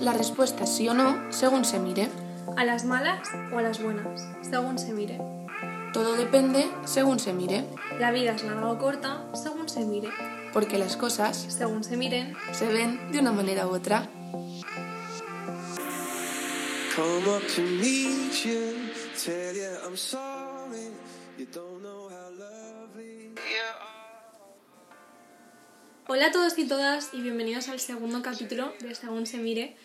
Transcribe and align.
La 0.00 0.12
respuesta 0.12 0.64
es 0.64 0.70
sí 0.70 0.88
o 0.88 0.94
no, 0.94 1.30
según 1.32 1.64
se 1.64 1.78
mire. 1.78 2.08
¿A 2.56 2.64
las 2.64 2.84
malas 2.84 3.28
o 3.52 3.58
a 3.58 3.62
las 3.62 3.82
buenas? 3.82 4.26
Según 4.48 4.78
se 4.78 4.92
mire. 4.92 5.18
Todo 5.92 6.14
depende 6.14 6.70
según 6.84 7.18
se 7.18 7.32
mire, 7.32 7.64
La 7.98 8.12
vida 8.12 8.32
es 8.36 8.44
larga 8.44 8.70
o 8.70 8.78
corta, 8.78 9.24
según 9.34 9.68
se 9.68 9.84
mire. 9.84 10.08
porque 10.52 10.78
las 10.78 10.96
cosas 10.96 11.36
Según 11.48 11.82
se 11.84 11.96
miren, 11.96 12.34
se 12.52 12.66
ven 12.66 13.10
de 13.12 13.18
una 13.18 13.32
manera 13.32 13.66
u 13.66 13.70
otra. 13.70 14.08
Come 16.96 17.28
up 17.28 17.42
to 17.56 17.62
meet 17.62 18.44
you, 18.44 18.90
tell 19.24 19.54
you 19.54 19.68
I'm 19.84 19.96
sorry. 19.96 20.90
You 21.38 21.46
don't 21.52 21.69
Hola 26.12 26.26
a 26.26 26.32
todos 26.32 26.58
y 26.58 26.66
todas 26.66 27.10
y 27.12 27.20
bienvenidos 27.20 27.68
al 27.68 27.78
segundo 27.78 28.20
capítulo 28.20 28.72
de 28.80 28.96
Según 28.96 29.28
se 29.28 29.36
mire. 29.36 29.76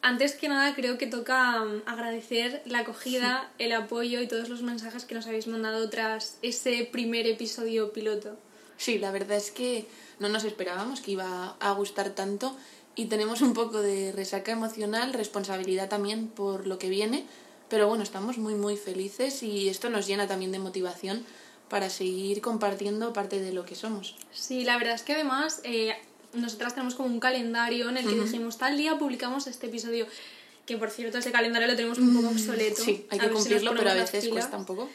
Antes 0.00 0.34
que 0.34 0.48
nada 0.48 0.74
creo 0.74 0.96
que 0.96 1.06
toca 1.06 1.62
mm, 1.62 1.82
agradecer 1.84 2.62
la 2.64 2.78
acogida, 2.78 3.52
el 3.58 3.70
apoyo 3.72 4.22
y 4.22 4.26
todos 4.26 4.48
los 4.48 4.62
mensajes 4.62 5.04
que 5.04 5.14
nos 5.14 5.26
habéis 5.26 5.46
mandado 5.46 5.90
tras 5.90 6.38
ese 6.40 6.88
primer 6.90 7.26
episodio 7.26 7.92
piloto. 7.92 8.38
Sí, 8.78 8.98
la 8.98 9.10
verdad 9.10 9.36
es 9.36 9.50
que 9.50 9.84
no 10.20 10.30
nos 10.30 10.44
esperábamos 10.44 11.02
que 11.02 11.10
iba 11.10 11.54
a 11.60 11.72
gustar 11.72 12.14
tanto 12.14 12.56
y 12.96 13.04
tenemos 13.04 13.42
un 13.42 13.52
poco 13.52 13.82
de 13.82 14.10
resaca 14.12 14.52
emocional, 14.52 15.12
responsabilidad 15.12 15.90
también 15.90 16.28
por 16.28 16.66
lo 16.66 16.78
que 16.78 16.88
viene, 16.88 17.26
pero 17.68 17.88
bueno, 17.88 18.04
estamos 18.04 18.38
muy 18.38 18.54
muy 18.54 18.78
felices 18.78 19.42
y 19.42 19.68
esto 19.68 19.90
nos 19.90 20.06
llena 20.06 20.26
también 20.26 20.50
de 20.50 20.60
motivación 20.60 21.26
para 21.68 21.90
seguir 21.90 22.40
compartiendo 22.40 23.12
parte 23.12 23.40
de 23.40 23.52
lo 23.52 23.64
que 23.64 23.74
somos. 23.74 24.16
Sí, 24.32 24.64
la 24.64 24.76
verdad 24.78 24.94
es 24.94 25.02
que 25.02 25.14
además 25.14 25.60
eh, 25.64 25.94
nosotras 26.32 26.74
tenemos 26.74 26.94
como 26.94 27.08
un 27.08 27.20
calendario 27.20 27.88
en 27.88 27.96
el 27.96 28.06
que 28.06 28.14
dijimos 28.14 28.58
tal 28.58 28.76
día 28.76 28.98
publicamos 28.98 29.46
este 29.46 29.66
episodio. 29.66 30.06
Que 30.66 30.78
por 30.78 30.90
cierto, 30.90 31.18
ese 31.18 31.30
calendario 31.30 31.68
lo 31.68 31.76
tenemos 31.76 31.98
un 31.98 32.14
poco 32.14 32.28
obsoleto. 32.28 32.80
Mm, 32.82 32.84
Sí, 32.86 33.06
hay 33.10 33.18
que 33.18 33.26
ver 33.26 33.36
si 33.36 33.42
cumplirlo, 33.42 33.74
pero 33.76 33.90
a 33.90 33.94
veces 33.94 34.28
cuesta 34.28 34.56
un 34.56 34.64
poco. 34.64 34.88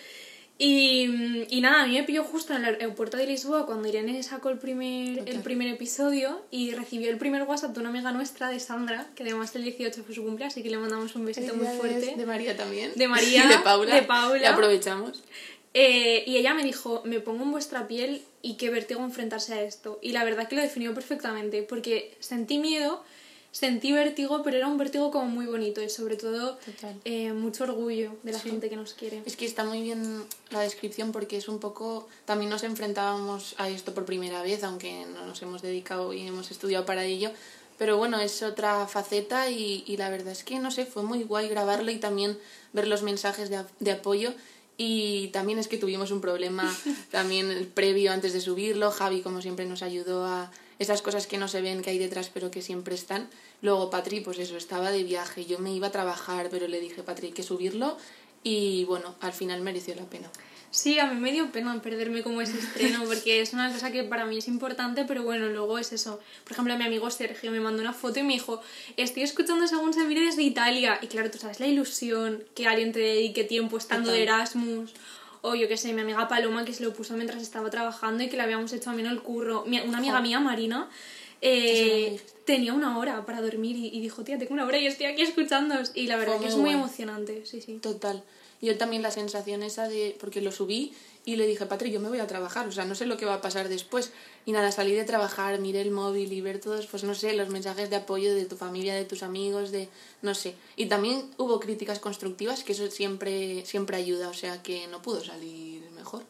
Y, 0.61 1.45
y 1.49 1.61
nada, 1.61 1.83
a 1.83 1.87
mí 1.87 1.93
me 1.93 2.03
pilló 2.03 2.23
justo 2.25 2.53
en 2.53 2.65
el 2.65 2.75
aeropuerto 2.75 3.15
de 3.15 3.25
Lisboa 3.25 3.65
cuando 3.65 3.87
Irene 3.87 4.21
sacó 4.23 4.49
el 4.49 4.57
primer, 4.57 5.19
el 5.19 5.25
Total. 5.25 5.41
primer 5.41 5.67
episodio 5.69 6.41
y 6.51 6.71
recibió 6.71 7.09
el 7.09 7.17
primer 7.17 7.43
WhatsApp 7.43 7.71
de 7.73 7.79
una 7.79 7.89
amiga 7.89 8.11
nuestra, 8.11 8.49
de 8.49 8.59
Sandra, 8.59 9.07
que 9.15 9.23
además 9.23 9.55
el 9.55 9.63
18 9.63 10.03
fue 10.03 10.13
su 10.13 10.21
cumpleaños, 10.23 10.53
así 10.53 10.61
que 10.63 10.69
le 10.69 10.77
mandamos 10.77 11.15
un 11.15 11.23
besito 11.23 11.53
muy 11.55 11.65
fuerte. 11.77 12.13
De 12.17 12.25
María 12.25 12.57
también. 12.57 12.91
De 12.95 13.07
María, 13.07 13.45
Y 13.45 13.47
de 13.47 13.57
Paula. 13.59 13.95
de 13.95 14.01
Paula. 14.01 14.41
Y 14.41 14.45
aprovechamos. 14.45 15.23
Eh, 15.73 16.23
y 16.25 16.37
ella 16.37 16.53
me 16.53 16.63
dijo, 16.63 17.01
me 17.05 17.19
pongo 17.19 17.43
en 17.43 17.51
vuestra 17.51 17.87
piel 17.87 18.23
y 18.41 18.55
qué 18.55 18.69
vértigo 18.69 19.01
enfrentarse 19.03 19.53
a 19.53 19.61
esto. 19.61 19.99
Y 20.01 20.11
la 20.13 20.23
verdad 20.23 20.47
que 20.47 20.55
lo 20.55 20.61
definió 20.61 20.93
perfectamente, 20.93 21.61
porque 21.63 22.15
sentí 22.19 22.57
miedo, 22.57 23.03
sentí 23.51 23.91
vértigo, 23.91 24.41
pero 24.43 24.57
era 24.57 24.67
un 24.67 24.77
vértigo 24.79 25.11
como 25.11 25.25
muy 25.27 25.45
bonito 25.45 25.81
y 25.81 25.89
sobre 25.89 26.15
todo 26.15 26.57
eh, 27.05 27.33
mucho 27.33 27.65
orgullo 27.65 28.15
de 28.23 28.31
la 28.31 28.39
Sí. 28.39 28.49
gente 28.49 28.69
que 28.69 28.75
nos 28.75 28.93
quiere. 28.93 29.21
Es 29.25 29.35
que 29.35 29.45
está 29.45 29.63
muy 29.63 29.81
bien 29.83 30.23
la 30.49 30.61
descripción 30.61 31.11
porque 31.11 31.37
es 31.37 31.47
un 31.47 31.59
poco... 31.59 32.07
También 32.25 32.49
nos 32.49 32.63
enfrentábamos 32.63 33.53
a 33.59 33.69
esto 33.69 33.93
por 33.93 34.05
primera 34.05 34.41
vez, 34.41 34.63
aunque 34.63 35.05
no 35.05 35.25
nos 35.27 35.41
hemos 35.43 35.61
dedicado 35.61 36.13
y 36.13 36.25
hemos 36.27 36.49
estudiado 36.51 36.85
para 36.85 37.03
ello. 37.05 37.31
Pero 37.77 37.95
bueno, 37.97 38.19
es 38.19 38.41
otra 38.43 38.87
faceta 38.87 39.49
y, 39.49 39.83
y 39.87 39.97
la 39.97 40.09
verdad 40.09 40.33
es 40.33 40.43
que, 40.43 40.59
no 40.59 40.69
sé, 40.71 40.85
fue 40.85 41.03
muy 41.03 41.23
guay 41.23 41.47
grabarlo 41.47 41.91
y 41.91 41.97
también 41.97 42.37
ver 42.73 42.87
los 42.87 43.03
mensajes 43.03 43.49
de, 43.49 43.63
de 43.79 43.91
apoyo. 43.91 44.33
Y 44.81 45.27
también 45.33 45.59
es 45.59 45.67
que 45.67 45.77
tuvimos 45.77 46.09
un 46.09 46.21
problema 46.21 46.73
también 47.11 47.51
el 47.51 47.67
previo 47.67 48.13
antes 48.13 48.31
de 48.31 48.39
subirlo. 48.39 48.91
Javi, 48.91 49.19
como 49.19 49.41
siempre, 49.41 49.65
nos 49.65 49.83
ayudó 49.83 50.23
a 50.25 50.51
esas 50.79 51.01
cosas 51.01 51.27
que 51.27 51.37
no 51.37 51.49
se 51.49 51.59
ven, 51.59 51.81
que 51.81 51.89
hay 51.89 51.97
detrás, 51.97 52.31
pero 52.33 52.49
que 52.49 52.61
siempre 52.61 52.95
están. 52.95 53.29
Luego 53.61 53.89
Patri, 53.89 54.21
pues 54.21 54.39
eso, 54.39 54.55
estaba 54.55 54.91
de 54.91 55.03
viaje. 55.03 55.45
Yo 55.45 55.59
me 55.59 55.73
iba 55.73 55.87
a 55.87 55.91
trabajar, 55.91 56.47
pero 56.49 56.69
le 56.69 56.79
dije, 56.79 57.03
Patri, 57.03 57.27
hay 57.27 57.33
que 57.33 57.43
subirlo. 57.43 57.97
Y 58.41 58.85
bueno, 58.85 59.15
al 59.19 59.33
final 59.33 59.59
mereció 59.59 59.93
la 59.95 60.05
pena. 60.05 60.31
Sí, 60.71 60.99
a 60.99 61.07
mí 61.07 61.19
me 61.19 61.31
dio 61.31 61.51
pena 61.51 61.81
perderme 61.81 62.21
como 62.21 62.41
ese 62.41 62.59
estreno, 62.59 63.03
porque 63.05 63.41
es 63.41 63.53
una 63.53 63.71
cosa 63.71 63.91
que 63.91 64.03
para 64.03 64.25
mí 64.25 64.37
es 64.37 64.47
importante, 64.47 65.03
pero 65.05 65.23
bueno, 65.23 65.47
luego 65.49 65.79
es 65.79 65.91
eso. 65.93 66.19
Por 66.43 66.51
ejemplo, 66.53 66.77
mi 66.77 66.83
amigo 66.85 67.09
Sergio 67.09 67.51
me 67.51 67.59
mandó 67.59 67.81
una 67.81 67.93
foto 67.93 68.19
y 68.19 68.23
me 68.23 68.33
dijo, 68.33 68.61
estoy 68.95 69.23
escuchando 69.23 69.67
según 69.67 69.93
se 69.93 70.03
mire 70.03 70.21
desde 70.21 70.43
Italia. 70.43 70.99
Y 71.01 71.07
claro, 71.07 71.31
tú 71.31 71.39
sabes 71.39 71.59
la 71.59 71.65
ilusión 71.67 72.43
que 72.53 72.67
alguien 72.67 72.91
te 72.91 72.99
dedique 72.99 73.43
tiempo 73.43 73.77
estando 73.77 74.11
de. 74.11 74.23
Erasmus. 74.23 74.91
O 75.41 75.55
yo 75.55 75.67
qué 75.69 75.77
sé, 75.77 75.93
mi 75.93 76.01
amiga 76.01 76.27
Paloma 76.27 76.65
que 76.65 76.73
se 76.73 76.83
lo 76.83 76.93
puso 76.93 77.13
mientras 77.15 77.41
estaba 77.41 77.69
trabajando 77.69 78.21
y 78.23 78.29
que 78.29 78.35
le 78.37 78.43
habíamos 78.43 78.71
hecho 78.73 78.89
a 78.89 78.93
mí 78.93 79.01
en 79.01 79.07
el 79.07 79.21
curro. 79.21 79.63
Mi- 79.65 79.79
Una 79.79 79.97
amiga 79.99 80.19
mía, 80.21 80.39
Marina, 80.41 80.89
eh, 81.41 82.19
tenía 82.45 82.73
una 82.73 82.97
hora 82.97 83.25
para 83.25 83.41
dormir 83.41 83.75
y, 83.77 83.87
y 83.87 84.01
dijo, 84.01 84.23
tía, 84.23 84.37
tengo 84.37 84.53
una 84.53 84.65
hora 84.65 84.77
y 84.77 84.85
estoy 84.87 85.05
aquí 85.07 85.21
escuchándoos. 85.21 85.91
Y 85.95 86.07
la 86.07 86.17
verdad 86.17 86.35
Fue 86.35 86.43
que 86.43 86.49
es 86.49 86.57
muy 86.57 86.71
emocionante, 86.71 87.45
sí, 87.45 87.61
sí. 87.61 87.79
Total. 87.81 88.23
Yo 88.61 88.77
también 88.77 89.01
la 89.01 89.11
sensación 89.11 89.63
esa 89.63 89.87
de, 89.87 90.17
porque 90.19 90.41
lo 90.41 90.51
subí 90.51 90.93
y 91.25 91.35
le 91.35 91.45
dije, 91.45 91.65
Patri, 91.65 91.91
yo 91.91 91.99
me 91.99 92.09
voy 92.09 92.19
a 92.19 92.27
trabajar, 92.27 92.67
o 92.67 92.71
sea, 92.71 92.85
no 92.85 92.95
sé 92.95 93.05
lo 93.05 93.17
que 93.17 93.25
va 93.25 93.35
a 93.35 93.41
pasar 93.41 93.69
después. 93.69 94.11
Y 94.45 94.51
nada, 94.51 94.71
salí 94.71 94.93
de 94.93 95.03
trabajar, 95.03 95.59
miré 95.59 95.81
el 95.81 95.91
móvil 95.91 96.33
y 96.33 96.41
ver 96.41 96.59
todos, 96.59 96.87
pues 96.87 97.03
no 97.03 97.13
sé, 97.15 97.33
los 97.33 97.49
mensajes 97.49 97.89
de 97.89 97.97
apoyo 97.97 98.33
de 98.33 98.45
tu 98.45 98.55
familia, 98.55 98.95
de 98.95 99.05
tus 99.05 99.23
amigos, 99.23 99.71
de, 99.71 99.89
no 100.21 100.33
sé. 100.33 100.55
Y 100.75 100.87
también 100.87 101.29
hubo 101.37 101.59
críticas 101.59 101.99
constructivas, 101.99 102.63
que 102.63 102.73
eso 102.73 102.89
siempre, 102.89 103.65
siempre 103.65 103.97
ayuda, 103.97 104.29
o 104.29 104.33
sea, 104.33 104.63
que 104.63 104.87
no 104.87 105.01
pudo 105.01 105.23
salir 105.23 105.89
mejor. 105.91 106.23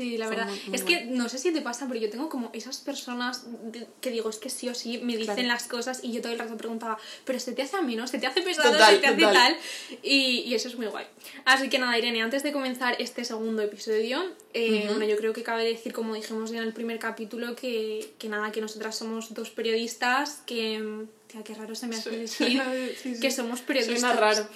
Sí, 0.00 0.16
la 0.16 0.28
verdad. 0.28 0.46
muy- 0.48 0.60
muy 0.66 0.74
es 0.76 0.82
que 0.84 1.04
no 1.06 1.28
sé 1.28 1.38
si 1.38 1.52
te 1.52 1.60
pasa, 1.60 1.86
pero 1.86 2.00
yo 2.00 2.08
tengo 2.08 2.28
como 2.30 2.50
esas 2.54 2.78
personas 2.78 3.44
que 4.00 4.10
digo, 4.10 4.30
es 4.30 4.36
que 4.38 4.48
sí 4.48 4.68
o 4.68 4.74
sí 4.74 4.98
me 4.98 5.16
dicen 5.16 5.34
Claro. 5.34 5.48
las 5.48 5.64
cosas 5.64 6.00
y 6.02 6.12
yo 6.12 6.22
todo 6.22 6.32
el 6.32 6.38
rato 6.38 6.56
preguntaba, 6.56 6.98
pero 7.24 7.38
se 7.38 7.52
te 7.52 7.62
hace 7.62 7.76
a 7.76 7.82
menos, 7.82 8.10
se 8.10 8.18
te 8.18 8.26
hace 8.26 8.40
pesado, 8.42 8.72
Total, 8.72 8.94
se 8.94 9.00
te 9.00 9.06
hace 9.08 9.16
total. 9.20 9.32
tal. 9.34 9.56
Y, 10.02 10.40
y 10.46 10.54
eso 10.54 10.68
es 10.68 10.76
muy 10.76 10.86
guay. 10.86 11.04
Así 11.44 11.68
que 11.68 11.78
nada, 11.78 11.98
Irene, 11.98 12.22
antes 12.22 12.42
de 12.42 12.52
comenzar 12.52 12.96
este 12.98 13.24
segundo 13.24 13.60
episodio, 13.62 14.22
eh, 14.54 14.86
bueno, 14.88 15.04
yo 15.04 15.16
creo 15.16 15.32
que 15.32 15.42
cabe 15.42 15.64
decir, 15.64 15.92
como 15.92 16.14
dijimos 16.14 16.50
ya 16.50 16.58
en 16.58 16.64
el 16.64 16.72
primer 16.72 16.98
capítulo, 16.98 17.54
que, 17.56 18.12
que 18.18 18.28
nada, 18.28 18.50
que 18.52 18.60
nosotras 18.60 18.96
somos 18.96 19.34
dos 19.34 19.50
periodistas 19.50 20.42
que. 20.46 21.04
Tía, 21.30 21.42
qué 21.44 21.54
raro 21.54 21.74
se 21.74 21.86
me 21.86 21.96
hace 21.96 22.10
decir 22.10 22.60
Sí, 23.02 23.14
sí. 23.14 23.20
que 23.20 23.30
somos 23.30 23.60
periodistas. 23.60 24.00
Suena 24.00 24.16
raro. 24.16 24.46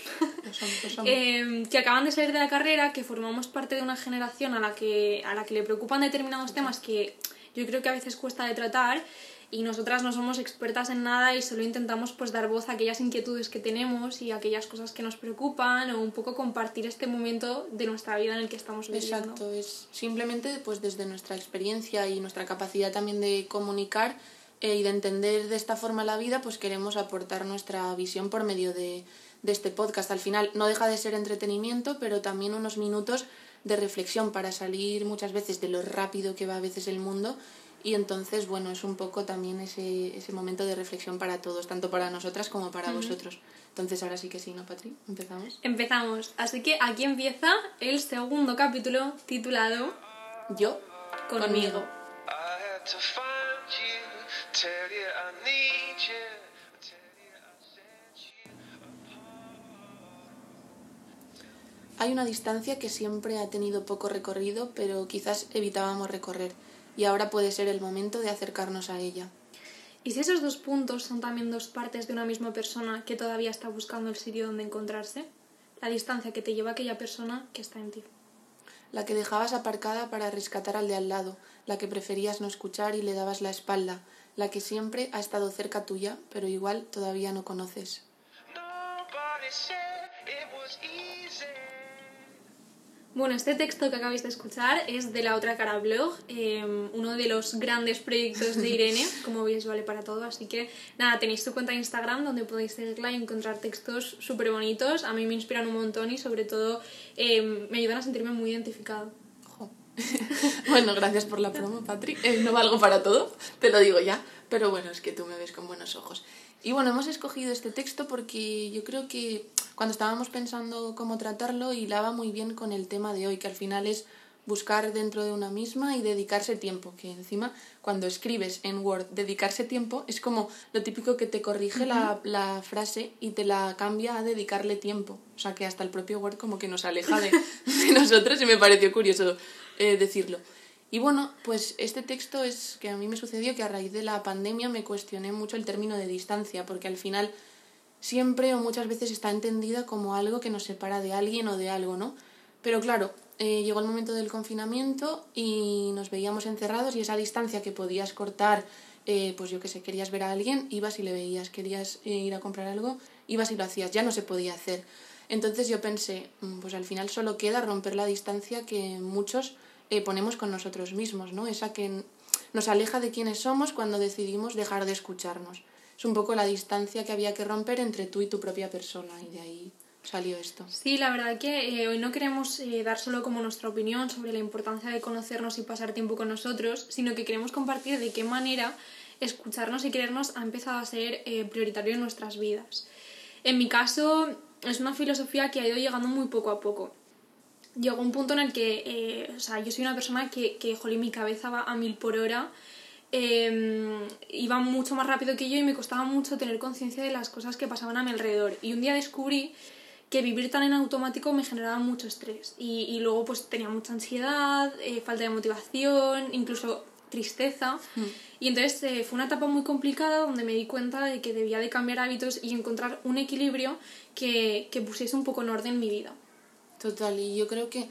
Lo 0.45 0.53
somos, 0.55 0.85
lo 0.85 0.91
somos. 0.91 1.11
Eh, 1.11 1.63
que 1.71 1.79
acaban 1.79 2.05
de 2.05 2.11
salir 2.13 2.33
de 2.33 2.39
la 2.39 2.49
carrera, 2.49 2.93
que 2.93 3.05
formamos 3.05 3.47
parte 3.49 3.75
de 3.77 3.83
una 3.83 3.97
generación 3.97 4.55
a 4.55 4.61
la 4.61 4.75
que, 4.75 5.23
a 5.25 5.35
la 5.35 5.45
que 5.45 5.55
le 5.55 5.63
preocupan 5.63 6.01
determinados 6.01 6.53
temas 6.55 6.81
que 6.81 7.17
yo 7.55 7.65
creo 7.67 7.83
que 7.83 7.89
a 7.89 7.93
veces 7.93 8.17
cuesta 8.17 8.45
de 8.47 8.55
tratar 8.55 9.03
y 9.51 9.63
nosotras 9.63 10.03
no 10.03 10.11
somos 10.11 10.41
expertas 10.41 10.91
en 10.91 11.05
nada 11.05 11.37
y 11.37 11.41
solo 11.43 11.63
intentamos 11.63 12.11
pues 12.11 12.33
dar 12.33 12.49
voz 12.49 12.69
a 12.69 12.73
aquellas 12.73 13.01
inquietudes 13.01 13.49
que 13.49 13.61
tenemos 13.61 14.21
y 14.21 14.33
a 14.33 14.37
aquellas 14.37 14.67
cosas 14.67 14.91
que 14.91 15.05
nos 15.05 15.15
preocupan 15.17 15.91
o 15.91 16.01
un 16.01 16.11
poco 16.11 16.35
compartir 16.35 16.87
este 16.87 17.07
momento 17.07 17.69
de 17.71 17.87
nuestra 17.87 18.19
vida 18.19 18.35
en 18.35 18.41
el 18.41 18.49
que 18.49 18.57
estamos 18.57 18.89
viviendo. 18.89 19.19
Exacto, 19.19 19.53
es 19.53 19.87
simplemente 19.93 20.59
pues 20.65 20.81
desde 20.81 21.07
nuestra 21.07 21.37
experiencia 21.37 22.09
y 22.09 22.19
nuestra 22.19 22.45
capacidad 22.47 22.91
también 22.91 23.21
de 23.21 23.47
comunicar 23.49 24.17
eh, 24.61 24.77
y 24.77 24.83
de 24.83 24.91
entender 24.91 25.49
de 25.49 25.57
esta 25.57 25.77
forma 25.77 26.05
la 26.05 26.17
vida, 26.17 26.41
pues 26.43 26.59
queremos 26.59 26.97
aportar 26.97 27.45
nuestra 27.45 27.95
visión 27.95 28.31
por 28.31 28.45
medio 28.45 28.73
de, 28.73 29.05
de 29.43 29.53
este 29.53 29.71
podcast. 29.71 30.11
Al 30.11 30.21
final 30.21 30.51
no 30.55 30.67
deja 30.67 30.87
de 30.87 30.97
ser 30.97 31.15
entretenimiento, 31.15 31.99
pero 31.99 32.21
también 32.21 32.55
unos 32.55 32.77
minutos 32.77 33.27
de 33.65 33.77
reflexión 33.77 34.33
para 34.33 34.53
salir 34.53 35.05
muchas 35.05 35.33
veces 35.33 35.61
de 35.61 35.69
lo 35.69 35.83
rápido 35.83 36.35
que 36.35 36.47
va 36.47 36.57
a 36.57 36.61
veces 36.61 36.89
el 36.89 36.99
mundo 36.99 37.37
y 37.85 37.95
entonces, 37.95 38.49
bueno, 38.49 38.71
es 38.71 38.83
un 38.83 38.97
poco 38.97 39.27
también 39.27 39.61
ese, 39.61 40.17
ese 40.17 40.33
momento 40.33 40.65
de 40.65 40.75
reflexión 40.75 41.19
para 41.19 41.43
todos, 41.43 41.67
tanto 41.67 41.91
para 41.91 42.09
nosotras 42.09 42.49
como 42.49 42.71
para 42.71 42.91
vosotros. 42.93 43.39
Entonces 43.69 44.03
ahora 44.03 44.17
sí 44.17 44.31
que 44.31 44.39
sí, 44.39 44.55
¿no, 44.55 44.65
Patri? 44.65 44.97
Empezamos. 45.07 45.59
Empezamos. 45.63 46.33
Así 46.39 46.63
que 46.63 46.79
aquí 46.81 47.05
empieza 47.05 47.53
el 47.81 48.01
segundo 48.01 48.57
capítulo 48.57 49.13
titulado 49.27 49.93
Yo 50.57 50.81
Conmigo. 51.29 51.85
I 52.87 53.24
Hay 62.05 62.13
una 62.13 62.27
distancia 62.27 62.79
que 62.79 62.91
siempre 62.91 63.39
ha 63.39 63.49
tenido 63.49 63.87
poco 63.87 64.11
recorrido, 64.11 64.73
pero 64.75 65.09
quizás 65.09 65.47
evitábamos 65.55 66.11
recorrer, 66.11 66.53
y 66.99 67.05
ahora 67.05 67.31
puede 67.31 67.51
ser 67.51 67.67
el 67.67 67.81
momento 67.81 68.21
de 68.21 68.29
acercarnos 68.29 68.91
a 68.91 68.99
ella. 68.99 69.31
¿Y 70.03 70.11
si 70.11 70.21
esos 70.21 70.43
dos 70.43 70.59
puntos 70.59 71.05
son 71.05 71.23
también 71.23 71.51
dos 71.51 71.67
partes 71.67 72.07
de 72.07 72.13
una 72.13 72.27
misma 72.27 72.53
persona 72.53 73.07
que 73.07 73.17
todavía 73.17 73.51
está 73.51 73.71
buscando 73.71 74.11
el 74.11 74.17
sitio 74.17 74.47
donde 74.47 74.65
encontrarse? 74.65 75.25
La 75.81 75.89
distancia 75.89 76.35
que 76.35 76.43
te 76.43 76.53
lleva 76.53 76.73
aquella 76.73 76.99
persona 76.99 77.49
que 77.55 77.63
está 77.63 77.79
en 77.79 77.91
ti. 77.91 78.05
La 78.93 79.07
que 79.07 79.15
dejabas 79.15 79.55
aparcada 79.55 80.11
para 80.11 80.31
rescatar 80.31 80.77
al 80.77 80.89
de 80.89 80.97
al 80.97 81.09
lado, 81.09 81.39
la 81.65 81.79
que 81.79 81.89
preferías 81.89 82.43
no 82.43 82.49
escuchar 82.49 82.95
y 82.97 83.01
le 83.01 83.15
dabas 83.15 83.41
la 83.41 83.49
espalda, 83.49 84.03
la 84.37 84.51
que 84.51 84.61
siempre 84.61 85.09
ha 85.15 85.21
estado 85.21 85.51
cerca 85.51 85.87
tuya, 85.87 86.19
pero 86.31 86.49
igual 86.49 86.85
todavía 86.85 87.33
no 87.33 87.47
conoces. 87.47 88.03
Bueno, 93.15 93.37
este 93.37 93.55
texto 93.55 93.89
que 93.91 93.97
acabáis 93.97 94.25
de 94.25 94.29
escuchar 94.29 94.83
es 94.89 95.13
de 95.13 95.23
la 95.23 95.37
otra 95.37 95.57
cara 95.57 95.79
blog, 95.79 96.13
eh, 96.27 96.65
uno 96.93 97.17
de 97.17 97.29
los 97.29 97.55
grandes 97.61 98.01
proyectos 98.01 98.57
de 98.57 98.69
Irene, 98.69 99.07
como 99.25 99.45
veis 99.45 99.65
vale 99.67 99.85
para 99.85 100.03
todo, 100.03 100.25
así 100.25 100.47
que 100.47 100.69
nada, 100.99 101.21
tenéis 101.21 101.45
su 101.45 101.53
cuenta 101.55 101.71
de 101.71 101.79
Instagram 101.79 102.25
donde 102.25 102.45
podéis 102.45 102.75
seguirla 102.75 103.13
y 103.13 103.15
encontrar 103.15 103.59
textos 103.59 104.17
súper 104.19 104.51
bonitos, 104.51 105.05
a 105.05 105.13
mí 105.13 105.27
me 105.27 105.35
inspiran 105.35 105.69
un 105.69 105.75
montón 105.75 106.11
y 106.11 106.19
sobre 106.19 106.45
todo 106.45 106.81
eh, 107.17 107.69
me 107.71 107.79
ayudan 107.79 107.99
a 107.99 108.03
sentirme 108.03 108.31
muy 108.31 108.51
identificado. 108.51 109.13
Bueno, 110.69 110.93
gracias 110.97 111.25
por 111.25 111.39
la 111.39 111.53
promo, 111.53 111.85
Patri. 111.85 112.17
Eh, 112.25 112.41
no 112.43 112.51
valgo 112.51 112.81
para 112.81 113.05
todo, 113.05 113.33
te 113.61 113.71
lo 113.71 113.79
digo 113.79 114.01
ya, 114.01 114.21
pero 114.49 114.73
bueno, 114.73 114.91
es 114.91 115.01
que 115.01 115.13
tú 115.13 115.25
me 115.25 115.37
ves 115.37 115.53
con 115.53 115.69
buenos 115.69 115.95
ojos. 115.95 116.25
Y 116.65 116.73
bueno, 116.73 116.91
hemos 116.91 117.07
escogido 117.07 117.53
este 117.53 117.71
texto 117.71 118.09
porque 118.09 118.73
yo 118.73 118.83
creo 118.83 119.07
que 119.07 119.47
cuando 119.75 119.93
estábamos 119.93 120.29
pensando 120.29 120.95
cómo 120.95 121.19
tratarlo, 121.19 121.73
hilaba 121.73 122.13
muy 122.13 122.31
bien 122.31 122.55
con 122.55 122.73
el 122.73 122.89
tema 122.89 123.13
de 123.13 123.27
hoy, 123.27 123.39
que 123.39 123.49
al 123.49 123.55
final 123.55 123.87
es 123.87 124.07
buscar 124.47 124.93
dentro 124.93 125.25
de 125.25 125.33
una 125.33 125.51
misma 125.51 125.97
y 125.97 126.03
dedicarse 126.03 126.57
tiempo, 126.57 126.95
que 126.97 127.11
encima 127.11 127.53
cuando 127.81 128.07
escribes 128.07 128.61
en 128.63 128.85
Word 128.85 129.07
dedicarse 129.11 129.65
tiempo 129.65 130.05
es 130.07 130.21
como 130.21 130.51
lo 130.73 130.83
típico 130.83 131.17
que 131.17 131.27
te 131.27 131.41
corrige 131.41 131.87
la, 131.87 132.21
la, 132.25 132.63
frase 132.63 133.13
y 133.21 133.31
te 133.31 133.45
la 133.45 133.75
cambia 133.79 134.19
a 134.19 134.23
dedicarle 134.23 134.77
tiempo, 134.77 135.19
o 135.35 135.39
sea 135.39 135.55
que 135.55 135.65
hasta 135.65 135.83
el 135.83 135.91
propio 135.91 136.19
Word 136.19 136.37
como 136.37 136.59
que 136.59 136.69
nos 136.69 136.85
aleja 136.85 137.21
de, 137.21 137.31
de 137.67 137.93
nosotros 137.93 138.41
y 138.43 138.47
me 138.47 138.59
pareció 138.59 138.93
curioso 138.93 139.37
eh, 139.79 139.97
decirlo. 139.97 140.39
Y 140.91 141.01
bueno, 141.01 141.33
pues 141.43 141.75
este 141.79 142.03
texto 142.03 142.45
es 142.45 142.77
que 142.81 142.89
a 142.89 142.97
mí 142.97 143.09
me 143.09 143.17
sucedió 143.17 143.57
que 143.57 143.65
a 143.65 143.69
raíz 143.69 143.93
de 143.93 144.03
la 144.03 144.23
pandemia 144.23 144.69
me 144.69 144.85
cuestioné 144.85 145.33
mucho 145.33 145.57
el 145.57 145.65
término 145.65 145.97
de 145.97 146.07
distancia, 146.07 146.67
porque 146.67 146.87
al 146.87 146.97
final 146.97 147.33
siempre 148.05 148.55
o 148.55 148.59
muchas 148.59 148.87
veces 148.87 149.11
está 149.11 149.31
entendida 149.31 149.87
como 149.87 150.15
algo 150.15 150.39
que 150.39 150.51
nos 150.51 150.65
separa 150.65 151.01
de 151.01 151.15
alguien 151.15 151.49
o 151.49 151.57
de 151.57 151.71
algo, 151.71 151.97
¿no? 151.97 152.15
Pero 152.61 152.79
claro, 152.83 153.15
eh, 153.39 153.63
llegó 153.63 153.81
el 153.81 153.87
momento 153.87 154.13
del 154.13 154.31
confinamiento 154.31 155.25
y 155.35 155.91
nos 155.95 156.11
veíamos 156.11 156.45
encerrados 156.45 156.97
y 156.97 157.01
esa 157.01 157.17
distancia 157.17 157.63
que 157.63 157.73
podías 157.73 158.13
cortar, 158.13 158.67
eh, 159.07 159.33
pues 159.39 159.49
yo 159.49 159.59
que 159.59 159.69
sé, 159.69 159.81
querías 159.81 160.11
ver 160.11 160.23
a 160.23 160.33
alguien, 160.33 160.67
ibas 160.69 160.99
y 160.99 161.03
le 161.03 161.13
veías, 161.13 161.49
querías 161.49 162.01
eh, 162.05 162.11
ir 162.11 162.35
a 162.35 162.41
comprar 162.41 162.67
algo, 162.67 162.99
ibas 163.27 163.51
y 163.53 163.57
lo 163.57 163.65
hacías, 163.65 163.91
ya 163.91 164.03
no 164.03 164.13
se 164.13 164.21
podía 164.21 164.53
hacer. 164.53 164.85
Entonces 165.31 165.69
yo 165.69 165.81
pensé, 165.81 166.29
mm, 166.43 166.61
pues 166.61 166.75
al 166.75 166.85
final 166.85 167.09
solo 167.09 167.39
queda 167.39 167.63
romper 167.63 167.95
la 167.97 168.05
distancia 168.05 168.67
que 168.67 168.99
muchos 168.99 169.57
ponemos 170.05 170.37
con 170.37 170.51
nosotros 170.51 170.93
mismos, 170.93 171.33
¿no? 171.33 171.47
Esa 171.47 171.73
que 171.73 172.03
nos 172.53 172.67
aleja 172.67 172.99
de 172.99 173.13
quienes 173.13 173.39
somos 173.39 173.73
cuando 173.73 174.01
decidimos 174.01 174.57
dejar 174.57 174.87
de 174.87 174.93
escucharnos. 174.93 175.63
Es 175.97 176.05
un 176.05 176.15
poco 176.15 176.35
la 176.35 176.45
distancia 176.45 177.05
que 177.05 177.13
había 177.13 177.35
que 177.35 177.45
romper 177.45 177.81
entre 177.81 178.07
tú 178.07 178.21
y 178.21 178.27
tu 178.27 178.41
propia 178.41 178.71
persona 178.71 179.13
y 179.23 179.33
de 179.33 179.41
ahí 179.41 179.73
salió 180.03 180.37
esto. 180.37 180.67
Sí, 180.69 180.99
la 180.99 181.11
verdad 181.11 181.39
que 181.39 181.83
eh, 181.83 181.89
hoy 181.89 181.99
no 181.99 182.13
queremos 182.13 182.61
eh, 182.61 182.83
dar 182.83 182.99
solo 182.99 183.23
como 183.23 183.41
nuestra 183.41 183.69
opinión 183.69 184.11
sobre 184.11 184.33
la 184.33 184.39
importancia 184.39 184.91
de 184.91 185.01
conocernos 185.01 185.59
y 185.59 185.63
pasar 185.63 185.93
tiempo 185.93 186.17
con 186.17 186.29
nosotros, 186.29 186.87
sino 186.91 187.15
que 187.15 187.25
queremos 187.25 187.53
compartir 187.53 187.99
de 187.99 188.13
qué 188.13 188.25
manera 188.25 188.77
escucharnos 189.21 189.85
y 189.85 189.91
querernos 189.91 190.37
ha 190.37 190.43
empezado 190.43 190.79
a 190.79 190.85
ser 190.85 191.23
eh, 191.25 191.45
prioritario 191.45 191.95
en 191.95 192.01
nuestras 192.01 192.39
vidas. 192.39 192.87
En 193.45 193.59
mi 193.59 193.69
caso, 193.69 194.29
es 194.63 194.81
una 194.81 194.95
filosofía 194.95 195.51
que 195.51 195.61
ha 195.61 195.67
ido 195.67 195.77
llegando 195.77 196.09
muy 196.09 196.29
poco 196.29 196.51
a 196.51 196.61
poco 196.61 196.93
llegó 197.79 198.01
un 198.01 198.13
punto 198.13 198.35
en 198.35 198.39
el 198.39 198.53
que, 198.53 199.35
o 199.37 199.41
sea, 199.41 199.59
yo 199.59 199.73
soy 199.73 199.83
una 199.83 199.95
persona 199.95 200.31
que, 200.31 200.59
que 200.59 200.77
jolín, 200.77 201.01
mi 201.01 201.11
cabeza 201.11 201.51
va 201.51 201.63
a 201.63 201.75
mil 201.75 201.97
por 201.97 202.17
hora, 202.17 202.51
eh, 203.17 204.09
iba 204.29 204.59
mucho 204.59 204.97
más 204.97 205.07
rápido 205.07 205.37
que 205.37 205.49
yo 205.49 205.57
y 205.57 205.63
me 205.63 205.73
costaba 205.73 206.03
mucho 206.03 206.37
tener 206.37 206.59
conciencia 206.59 207.01
de 207.05 207.13
las 207.13 207.29
cosas 207.29 207.57
que 207.57 207.69
pasaban 207.69 207.97
a 207.97 208.03
mi 208.03 208.11
alrededor. 208.11 208.59
Y 208.61 208.73
un 208.73 208.81
día 208.81 208.93
descubrí 208.93 209.55
que 210.11 210.21
vivir 210.21 210.51
tan 210.51 210.65
en 210.65 210.73
automático 210.73 211.33
me 211.33 211.45
generaba 211.45 211.79
mucho 211.79 212.09
estrés 212.09 212.57
y, 212.59 212.87
y 212.89 212.99
luego 212.99 213.25
pues 213.25 213.49
tenía 213.49 213.69
mucha 213.69 213.93
ansiedad, 213.93 214.73
eh, 214.81 215.01
falta 215.01 215.23
de 215.23 215.31
motivación, 215.31 216.25
incluso 216.33 216.85
tristeza. 217.09 217.79
Mm. 217.95 218.03
Y 218.41 218.49
entonces 218.49 218.83
eh, 218.83 219.05
fue 219.05 219.15
una 219.15 219.27
etapa 219.27 219.47
muy 219.47 219.63
complicada 219.63 220.19
donde 220.19 220.43
me 220.43 220.53
di 220.53 220.67
cuenta 220.67 221.05
de 221.05 221.21
que 221.21 221.33
debía 221.33 221.61
de 221.61 221.71
cambiar 221.71 222.01
hábitos 222.01 222.41
y 222.43 222.53
encontrar 222.53 223.01
un 223.05 223.19
equilibrio 223.19 223.77
que, 224.17 224.69
que 224.73 224.81
pusiese 224.81 225.15
un 225.15 225.23
poco 225.23 225.43
en 225.43 225.51
orden 225.51 225.79
mi 225.79 225.89
vida. 225.89 226.13
Total, 226.81 227.17
y 227.17 227.37
yo 227.37 227.47
creo 227.47 227.71
que 227.71 227.89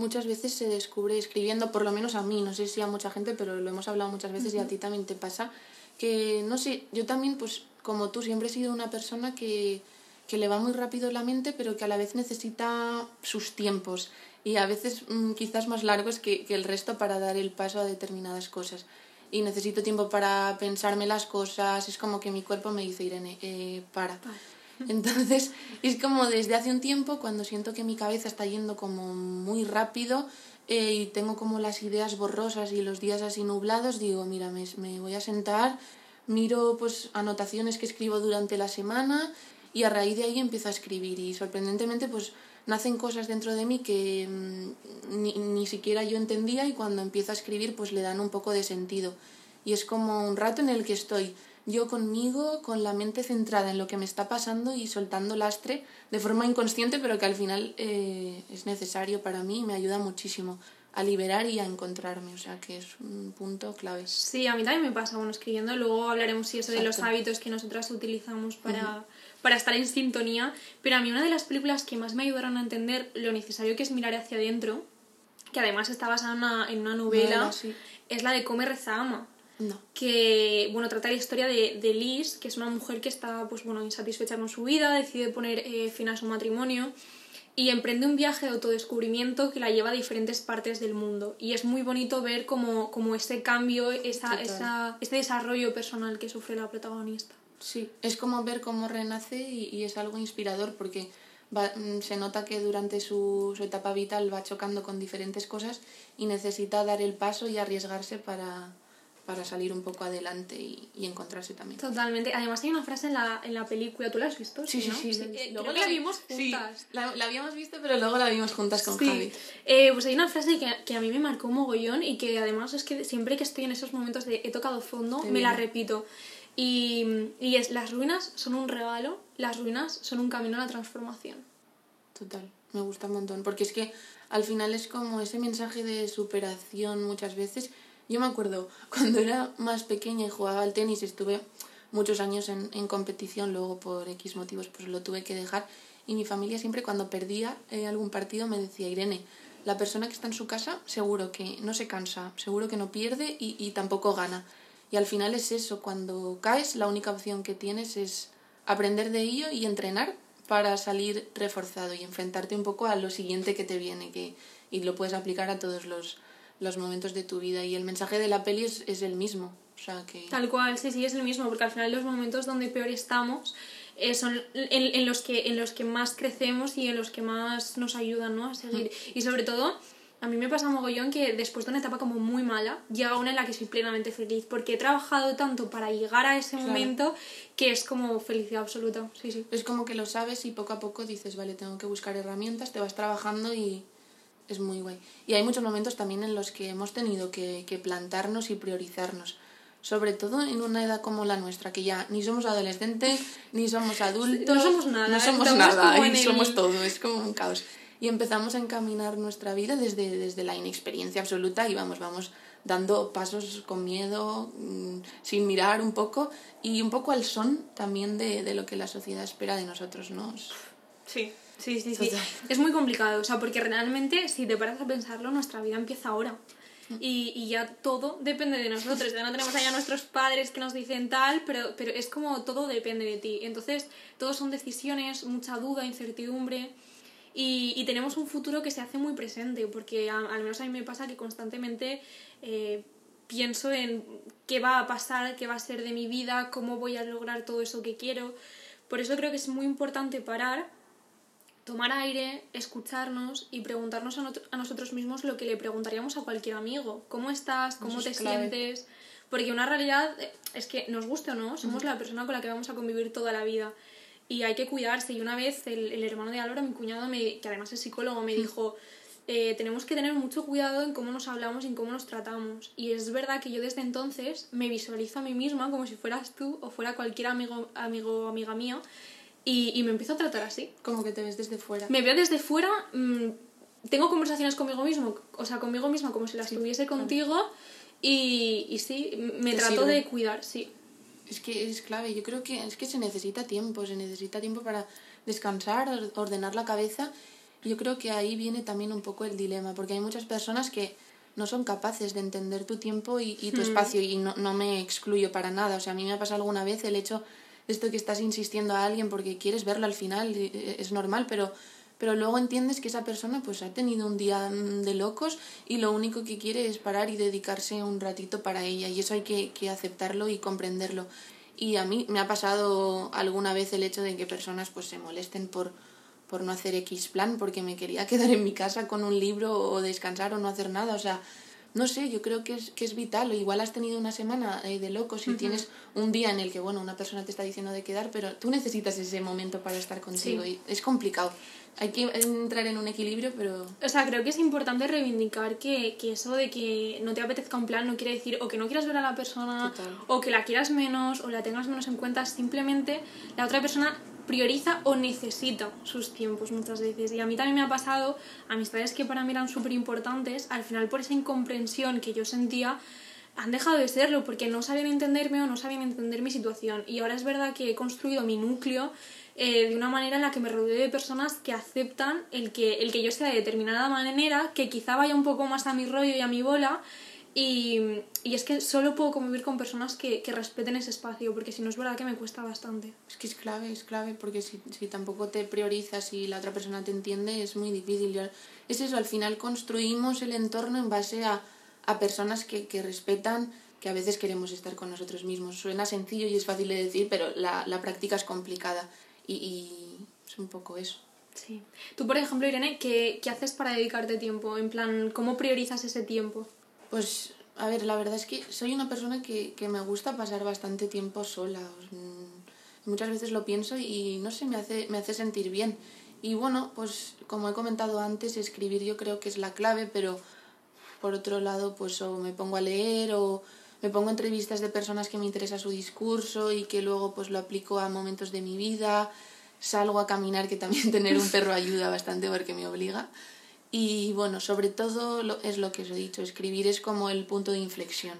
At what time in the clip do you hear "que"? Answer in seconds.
5.98-6.42, 9.34-9.82, 10.26-10.38, 11.76-11.84, 16.18-16.44, 16.44-16.54, 22.18-22.32, 27.72-27.84, 37.76-37.86, 43.80-44.28, 50.84-50.94, 53.86-53.96, 57.18-57.26, 62.60-62.78, 67.38-67.48, 71.84-71.96, 73.76-73.84, 75.52-75.60, 79.94-80.70, 82.38-82.48, 83.00-83.08, 89.50-89.60, 96.18-96.30, 102.44-102.60, 120.58-120.68, 120.84-120.96, 122.18-122.40, 122.82-123.04, 123.36-123.44, 133.72-133.92, 145.24-145.34, 150.08-150.12, 151.30-151.58, 152.66-152.76, 157.44-157.54, 163.54-163.62, 164.10-164.34, 170.06-170.26, 175.22-175.48, 175.72-175.84, 177.10-177.22, 181.10-181.32, 183.46-183.54, 187.56-187.70, 189.86-189.94, 191.78-191.86, 196.50-196.68, 197.30-197.64, 197.66-197.78, 201.72-201.82, 218.66-218.76, 230.50-230.60, 238.62-238.72, 241.06-241.16, 247.82-247.96, 249.30-249.36, 255.36-255.44, 260.66-260.86, 262.40-262.48, 264.56-264.66, 267.38-267.48, 269.84-269.94, 273.40-273.52, 281.02-281.12, 291.40-291.70, 292.42-292.64, 292.76-292.86, 297.98-298.10, 300.70-300.96, 307.90-307.96, 312.80-312.88, 316.24-316.38, 319.22-319.52, 319.52-319.70, 324.16-324.26, 332.42-332.54, 332.70-332.84, 336.50-336.60, 341.90-342.02, 344.24-344.30, 345.58-345.96, 345.96-346.12, 346.50-347.00, 348.48-348.58, 350.20-350.30, 358.92-359.04, 362.00-362.12, 367.54-367.70, 370.30-370.38, 371.34-371.52, 372.52-372.74, 372.92-373.02, 374.54-374.68, 378.42-378.60, 379.94-380.20, 380.20-380.32, 381.96-382.04, 383.16-383.28, 392.44-392.66, 392.66-392.82, 393.80-393.88, 408.26-408.44, 409.22-409.54, 409.54-409.68, 419.20-419.28, 425.08-425.16, 426.64-426.82, 430.48-430.56, 435.70-435.82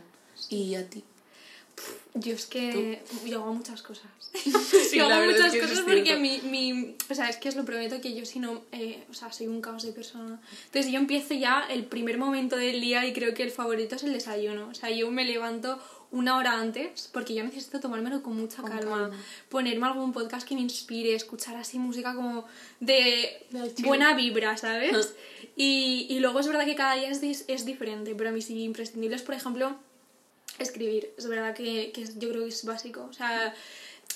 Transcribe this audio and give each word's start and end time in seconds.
¿Y 0.48 0.74
a 0.76 0.88
ti? 0.88 1.04
Yo 2.14 2.34
es 2.34 2.46
que 2.46 3.02
¿Tú? 3.08 3.26
yo 3.26 3.42
hago 3.42 3.54
muchas 3.54 3.82
cosas. 3.82 4.10
sí, 4.32 4.52
yo 4.96 5.08
hago 5.08 5.24
muchas 5.24 5.54
es 5.54 5.62
cosas 5.62 5.80
porque 5.80 6.16
mi, 6.16 6.38
mi... 6.38 6.96
O 7.08 7.14
sea, 7.14 7.28
es 7.28 7.36
que 7.36 7.48
os 7.48 7.56
lo 7.56 7.64
prometo 7.64 8.00
que 8.00 8.14
yo 8.14 8.24
si 8.24 8.38
no... 8.38 8.62
Eh, 8.72 9.04
o 9.10 9.14
sea, 9.14 9.32
soy 9.32 9.46
un 9.46 9.60
caos 9.60 9.82
de 9.82 9.92
persona. 9.92 10.40
Entonces 10.66 10.92
yo 10.92 10.98
empiezo 10.98 11.34
ya 11.34 11.66
el 11.68 11.84
primer 11.84 12.18
momento 12.18 12.56
del 12.56 12.80
día 12.80 13.06
y 13.06 13.12
creo 13.12 13.34
que 13.34 13.42
el 13.42 13.50
favorito 13.50 13.96
es 13.96 14.04
el 14.04 14.12
desayuno. 14.12 14.68
O 14.68 14.74
sea, 14.74 14.90
yo 14.90 15.10
me 15.10 15.24
levanto 15.24 15.80
una 16.12 16.36
hora 16.36 16.52
antes, 16.58 17.08
porque 17.12 17.34
yo 17.34 17.44
necesito 17.44 17.78
tomármelo 17.80 18.22
con 18.22 18.36
mucha 18.36 18.62
Con 18.62 18.70
calma. 18.72 18.98
calma. 19.10 19.16
Ponerme 19.48 19.86
algún 19.86 20.12
podcast 20.12 20.46
que 20.46 20.54
me 20.56 20.60
inspire, 20.60 21.14
escuchar 21.14 21.56
así 21.56 21.78
música 21.78 22.14
como 22.14 22.44
de 22.80 23.46
buena 23.84 24.14
vibra, 24.14 24.56
¿sabes? 24.56 25.14
y, 25.56 26.06
y 26.10 26.18
luego 26.18 26.40
es 26.40 26.48
verdad 26.48 26.64
que 26.64 26.74
cada 26.74 26.94
día 26.94 27.08
es, 27.10 27.44
es 27.46 27.64
diferente, 27.64 28.14
pero 28.16 28.30
a 28.30 28.32
mí 28.32 28.42
sí 28.42 28.60
imprescindibles, 28.64 29.22
por 29.22 29.34
ejemplo, 29.36 29.76
escribir. 30.58 31.12
Es 31.16 31.26
verdad 31.28 31.54
que, 31.54 31.92
que 31.92 32.02
es- 32.02 32.18
yo 32.18 32.28
creo 32.30 32.42
que 32.42 32.48
es 32.48 32.64
básico. 32.64 33.06
O 33.08 33.12
sea, 33.12 33.54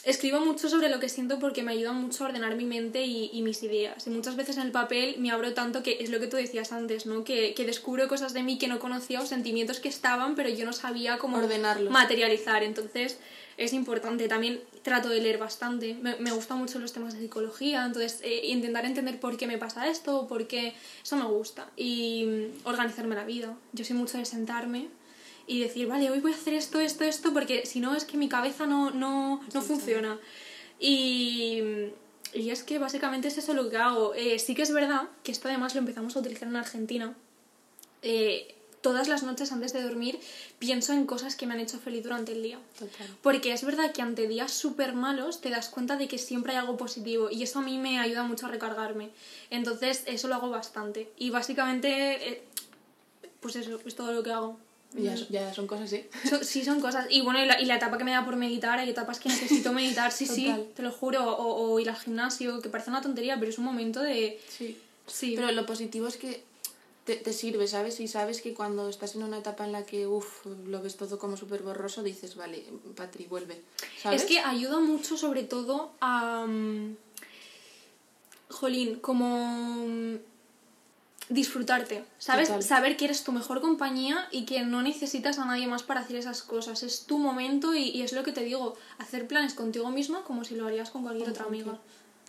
escribo 0.05 0.41
mucho 0.41 0.69
sobre 0.69 0.89
lo 0.89 1.01
que 1.01 1.09
siento 1.09 1.39
porque 1.39 1.63
me 1.63 1.73
ayuda 1.73 1.93
mucho 1.93 2.25
a 2.25 2.29
ordenar 2.29 2.55
mi 2.57 2.65
mente 2.65 3.05
y, 3.05 3.31
y 3.33 3.43
mis 3.43 3.63
ideas. 3.63 4.07
Y 4.07 4.11
muchas 4.11 4.37
veces 4.37 4.57
en 4.57 4.65
el 4.65 4.73
papel 4.73 5.17
me 5.19 5.31
abro 5.31 5.55
tanto 5.55 5.83
que 5.83 5.99
es 6.01 6.11
lo 6.11 6.21
que 6.21 6.27
tú 6.27 6.37
decías 6.37 6.73
antes, 6.73 7.07
¿no? 7.07 7.25
Que, 7.25 7.55
que 7.55 7.65
descubro 7.65 8.09
cosas 8.09 8.33
de 8.35 8.43
mí 8.43 8.59
que 8.59 8.69
no 8.69 8.79
conocía 8.79 9.21
o 9.21 9.27
sentimientos 9.27 9.81
que 9.81 9.89
estaban, 9.89 10.35
pero 10.35 10.49
yo 10.49 10.65
no 10.67 10.73
sabía 10.73 11.19
cómo 11.19 11.39
Ordenarlos. 11.39 11.91
materializar. 11.93 12.63
Entonces 12.63 13.19
es 13.57 13.73
importante. 13.73 14.29
También 14.29 14.61
trato 14.83 15.09
de 15.09 15.21
leer 15.21 15.39
bastante. 15.39 15.95
Me, 15.95 16.17
me 16.17 16.33
gustan 16.33 16.59
mucho 16.59 16.79
los 16.79 16.93
temas 16.93 17.15
de 17.15 17.21
psicología, 17.21 17.85
entonces 17.87 18.21
eh, 18.23 18.47
intentar 18.49 18.85
entender 18.85 19.19
por 19.21 19.37
qué 19.37 19.47
me 19.47 19.59
pasa 19.59 19.89
esto, 19.89 20.27
por 20.27 20.47
qué 20.47 20.75
eso 21.03 21.17
me 21.17 21.25
gusta. 21.25 21.71
Y 21.77 22.25
mm, 22.27 22.67
organizarme 22.69 23.15
la 23.15 23.25
vida. 23.25 23.57
Yo 23.73 23.85
soy 23.85 23.97
mucho 23.97 24.19
de 24.19 24.25
sentarme 24.25 24.89
y 25.47 25.61
decir, 25.61 25.87
vale, 25.87 26.11
hoy 26.11 26.21
voy 26.21 26.33
a 26.33 26.35
hacer 26.35 26.55
esto, 26.55 26.81
esto, 26.81 27.05
esto, 27.05 27.33
porque 27.33 27.67
si 27.67 27.81
no 27.81 27.95
es 27.95 28.05
que 28.05 28.17
mi 28.17 28.29
cabeza 28.29 28.67
no, 28.67 28.91
no, 28.91 29.41
no 29.53 29.63
funciona. 29.63 30.19
Y, 30.79 31.61
y 32.33 32.51
es 32.51 32.63
que 32.63 32.79
básicamente 32.79 33.29
es 33.29 33.39
eso 33.39 33.55
lo 33.55 33.71
que 33.71 33.77
hago. 33.77 34.15
Eh, 34.15 34.39
sí 34.39 34.55
que 34.55 34.63
es 34.63 34.73
verdad 34.73 35.09
que 35.23 35.33
esto 35.33 35.49
además 35.49 35.75
lo 35.75 35.81
empezamos 35.81 36.17
a 36.17 36.21
utilizar 36.21 36.49
en 36.49 36.57
Argentina. 36.57 37.15
Eh, 38.03 38.55
todas 38.81 39.09
las 39.09 39.23
noches 39.23 39.51
antes 39.51 39.73
de 39.73 39.81
dormir 39.83 40.21
pienso 40.59 40.93
en 40.93 41.07
cosas 41.07 41.37
que 41.37 41.47
me 41.47 41.55
han 41.55 41.61
hecho 41.61 41.79
feliz 41.79 42.03
durante 42.03 42.33
el 42.33 42.43
día. 42.43 42.59
Total. 42.79 43.09
Porque 43.23 43.53
es 43.53 43.65
verdad 43.65 43.93
que 43.93 44.03
ante 44.03 44.29
días 44.29 44.53
súper 44.53 44.95
malos 44.95 45.41
te 45.41 45.49
das 45.49 45.71
cuenta 45.71 45.97
de 45.97 46.07
que 46.07 46.19
siempre 46.19 46.53
hay 46.53 46.59
algo 46.59 46.77
positivo 46.77 47.31
y 47.31 47.43
eso 47.43 47.61
a 47.61 47.63
mí 47.63 47.79
me 47.79 47.99
ayuda 47.99 48.25
mucho 48.25 48.47
a 48.47 48.51
recargarme. 48.51 49.11
Entonces 49.49 50.03
eso 50.07 50.29
lo 50.29 50.35
hago 50.35 50.51
bastante. 50.51 51.11
Y 51.17 51.31
básicamente, 51.31 52.29
eh, 52.29 52.45
pues 53.41 53.57
eso 53.57 53.81
es 53.87 53.95
todo 53.95 54.13
lo 54.13 54.23
que 54.23 54.33
hago. 54.33 54.59
Ya, 54.97 55.15
ya 55.29 55.53
son 55.53 55.67
cosas 55.67 55.87
así. 55.93 56.05
So- 56.29 56.45
sí, 56.45 56.65
son 56.65 56.81
cosas. 56.81 57.07
Y 57.11 57.21
bueno, 57.23 57.43
y 57.43 57.47
la, 57.47 57.61
y 57.61 57.65
la 57.67 57.77
etapa 57.77 57.99
que 57.99 58.05
me 58.05 58.13
da 58.13 58.25
por 58.25 58.37
meditar, 58.37 58.79
hay 58.79 58.89
etapas 58.91 59.19
que 59.19 59.29
necesito 59.29 59.73
meditar, 59.73 60.13
sí, 60.13 60.25
sí, 60.27 60.53
te 60.77 60.83
lo 60.83 60.93
juro. 60.93 61.25
O, 61.37 61.73
o 61.73 61.81
ir 61.81 61.91
al 61.91 61.97
gimnasio, 61.97 62.61
que 62.61 62.69
parece 62.69 62.91
una 62.91 63.01
tontería, 63.03 63.37
pero 63.39 63.51
es 63.51 63.59
un 63.59 63.65
momento 63.65 64.01
de... 64.01 64.41
Sí. 64.49 64.79
Sí, 65.07 65.35
Pero 65.37 65.53
lo 65.53 65.67
positivo 65.67 66.07
es 66.09 66.17
que 66.17 66.43
te, 67.05 67.17
te 67.17 67.35
sirve, 67.35 67.69
¿sabes? 67.69 68.01
Y 68.01 68.09
sabes 68.09 68.41
que 68.41 68.55
cuando 68.55 68.89
estás 68.89 69.17
en 69.17 69.23
una 69.23 69.37
etapa 69.37 69.67
en 69.67 69.73
la 69.73 69.85
que, 69.85 70.07
uff, 70.07 70.47
lo 70.67 70.81
ves 70.81 70.97
todo 70.97 71.19
como 71.19 71.37
súper 71.37 71.63
borroso, 71.63 72.03
dices, 72.03 72.37
vale, 72.37 72.65
Patri, 72.97 73.27
vuelve. 73.27 73.61
¿Sabes? 74.01 74.23
Es 74.23 74.29
que 74.29 74.39
ayuda 74.39 74.81
mucho, 74.81 75.19
sobre 75.19 75.43
todo, 75.43 75.91
a. 76.01 76.47
mm, 76.49 76.97
Jolín, 78.49 79.01
como. 79.01 80.19
Disfrutarte, 81.29 82.05
¿sabes? 82.19 82.49
Total. 82.49 82.63
Saber 82.63 82.97
que 82.97 83.07
eres 83.07 83.25
tu 83.25 83.33
mejor 83.33 83.61
compañía 83.61 84.29
y 84.31 84.45
que 84.45 84.63
no 84.63 84.83
necesitas 84.83 85.39
a 85.39 85.45
nadie 85.45 85.67
más 85.67 85.83
para 85.83 86.01
hacer 86.01 86.17
esas 86.17 86.43
cosas. 86.43 86.83
Es 86.83 87.07
tu 87.07 87.19
momento 87.19 87.75
y, 87.75 87.89
y 87.89 88.03
es 88.03 88.13
lo 88.13 88.23
que 88.23 88.33
te 88.33 88.43
digo, 88.43 88.77
hacer 88.99 89.27
planes 89.27 89.55
contigo 89.55 89.91
misma 89.91 90.23
como 90.25 90.45
si 90.45 90.55
lo 90.55 90.67
harías 90.67 90.91
con 90.91 91.03
cualquier 91.03 91.31
otra 91.31 91.47
amiga. 91.47 91.79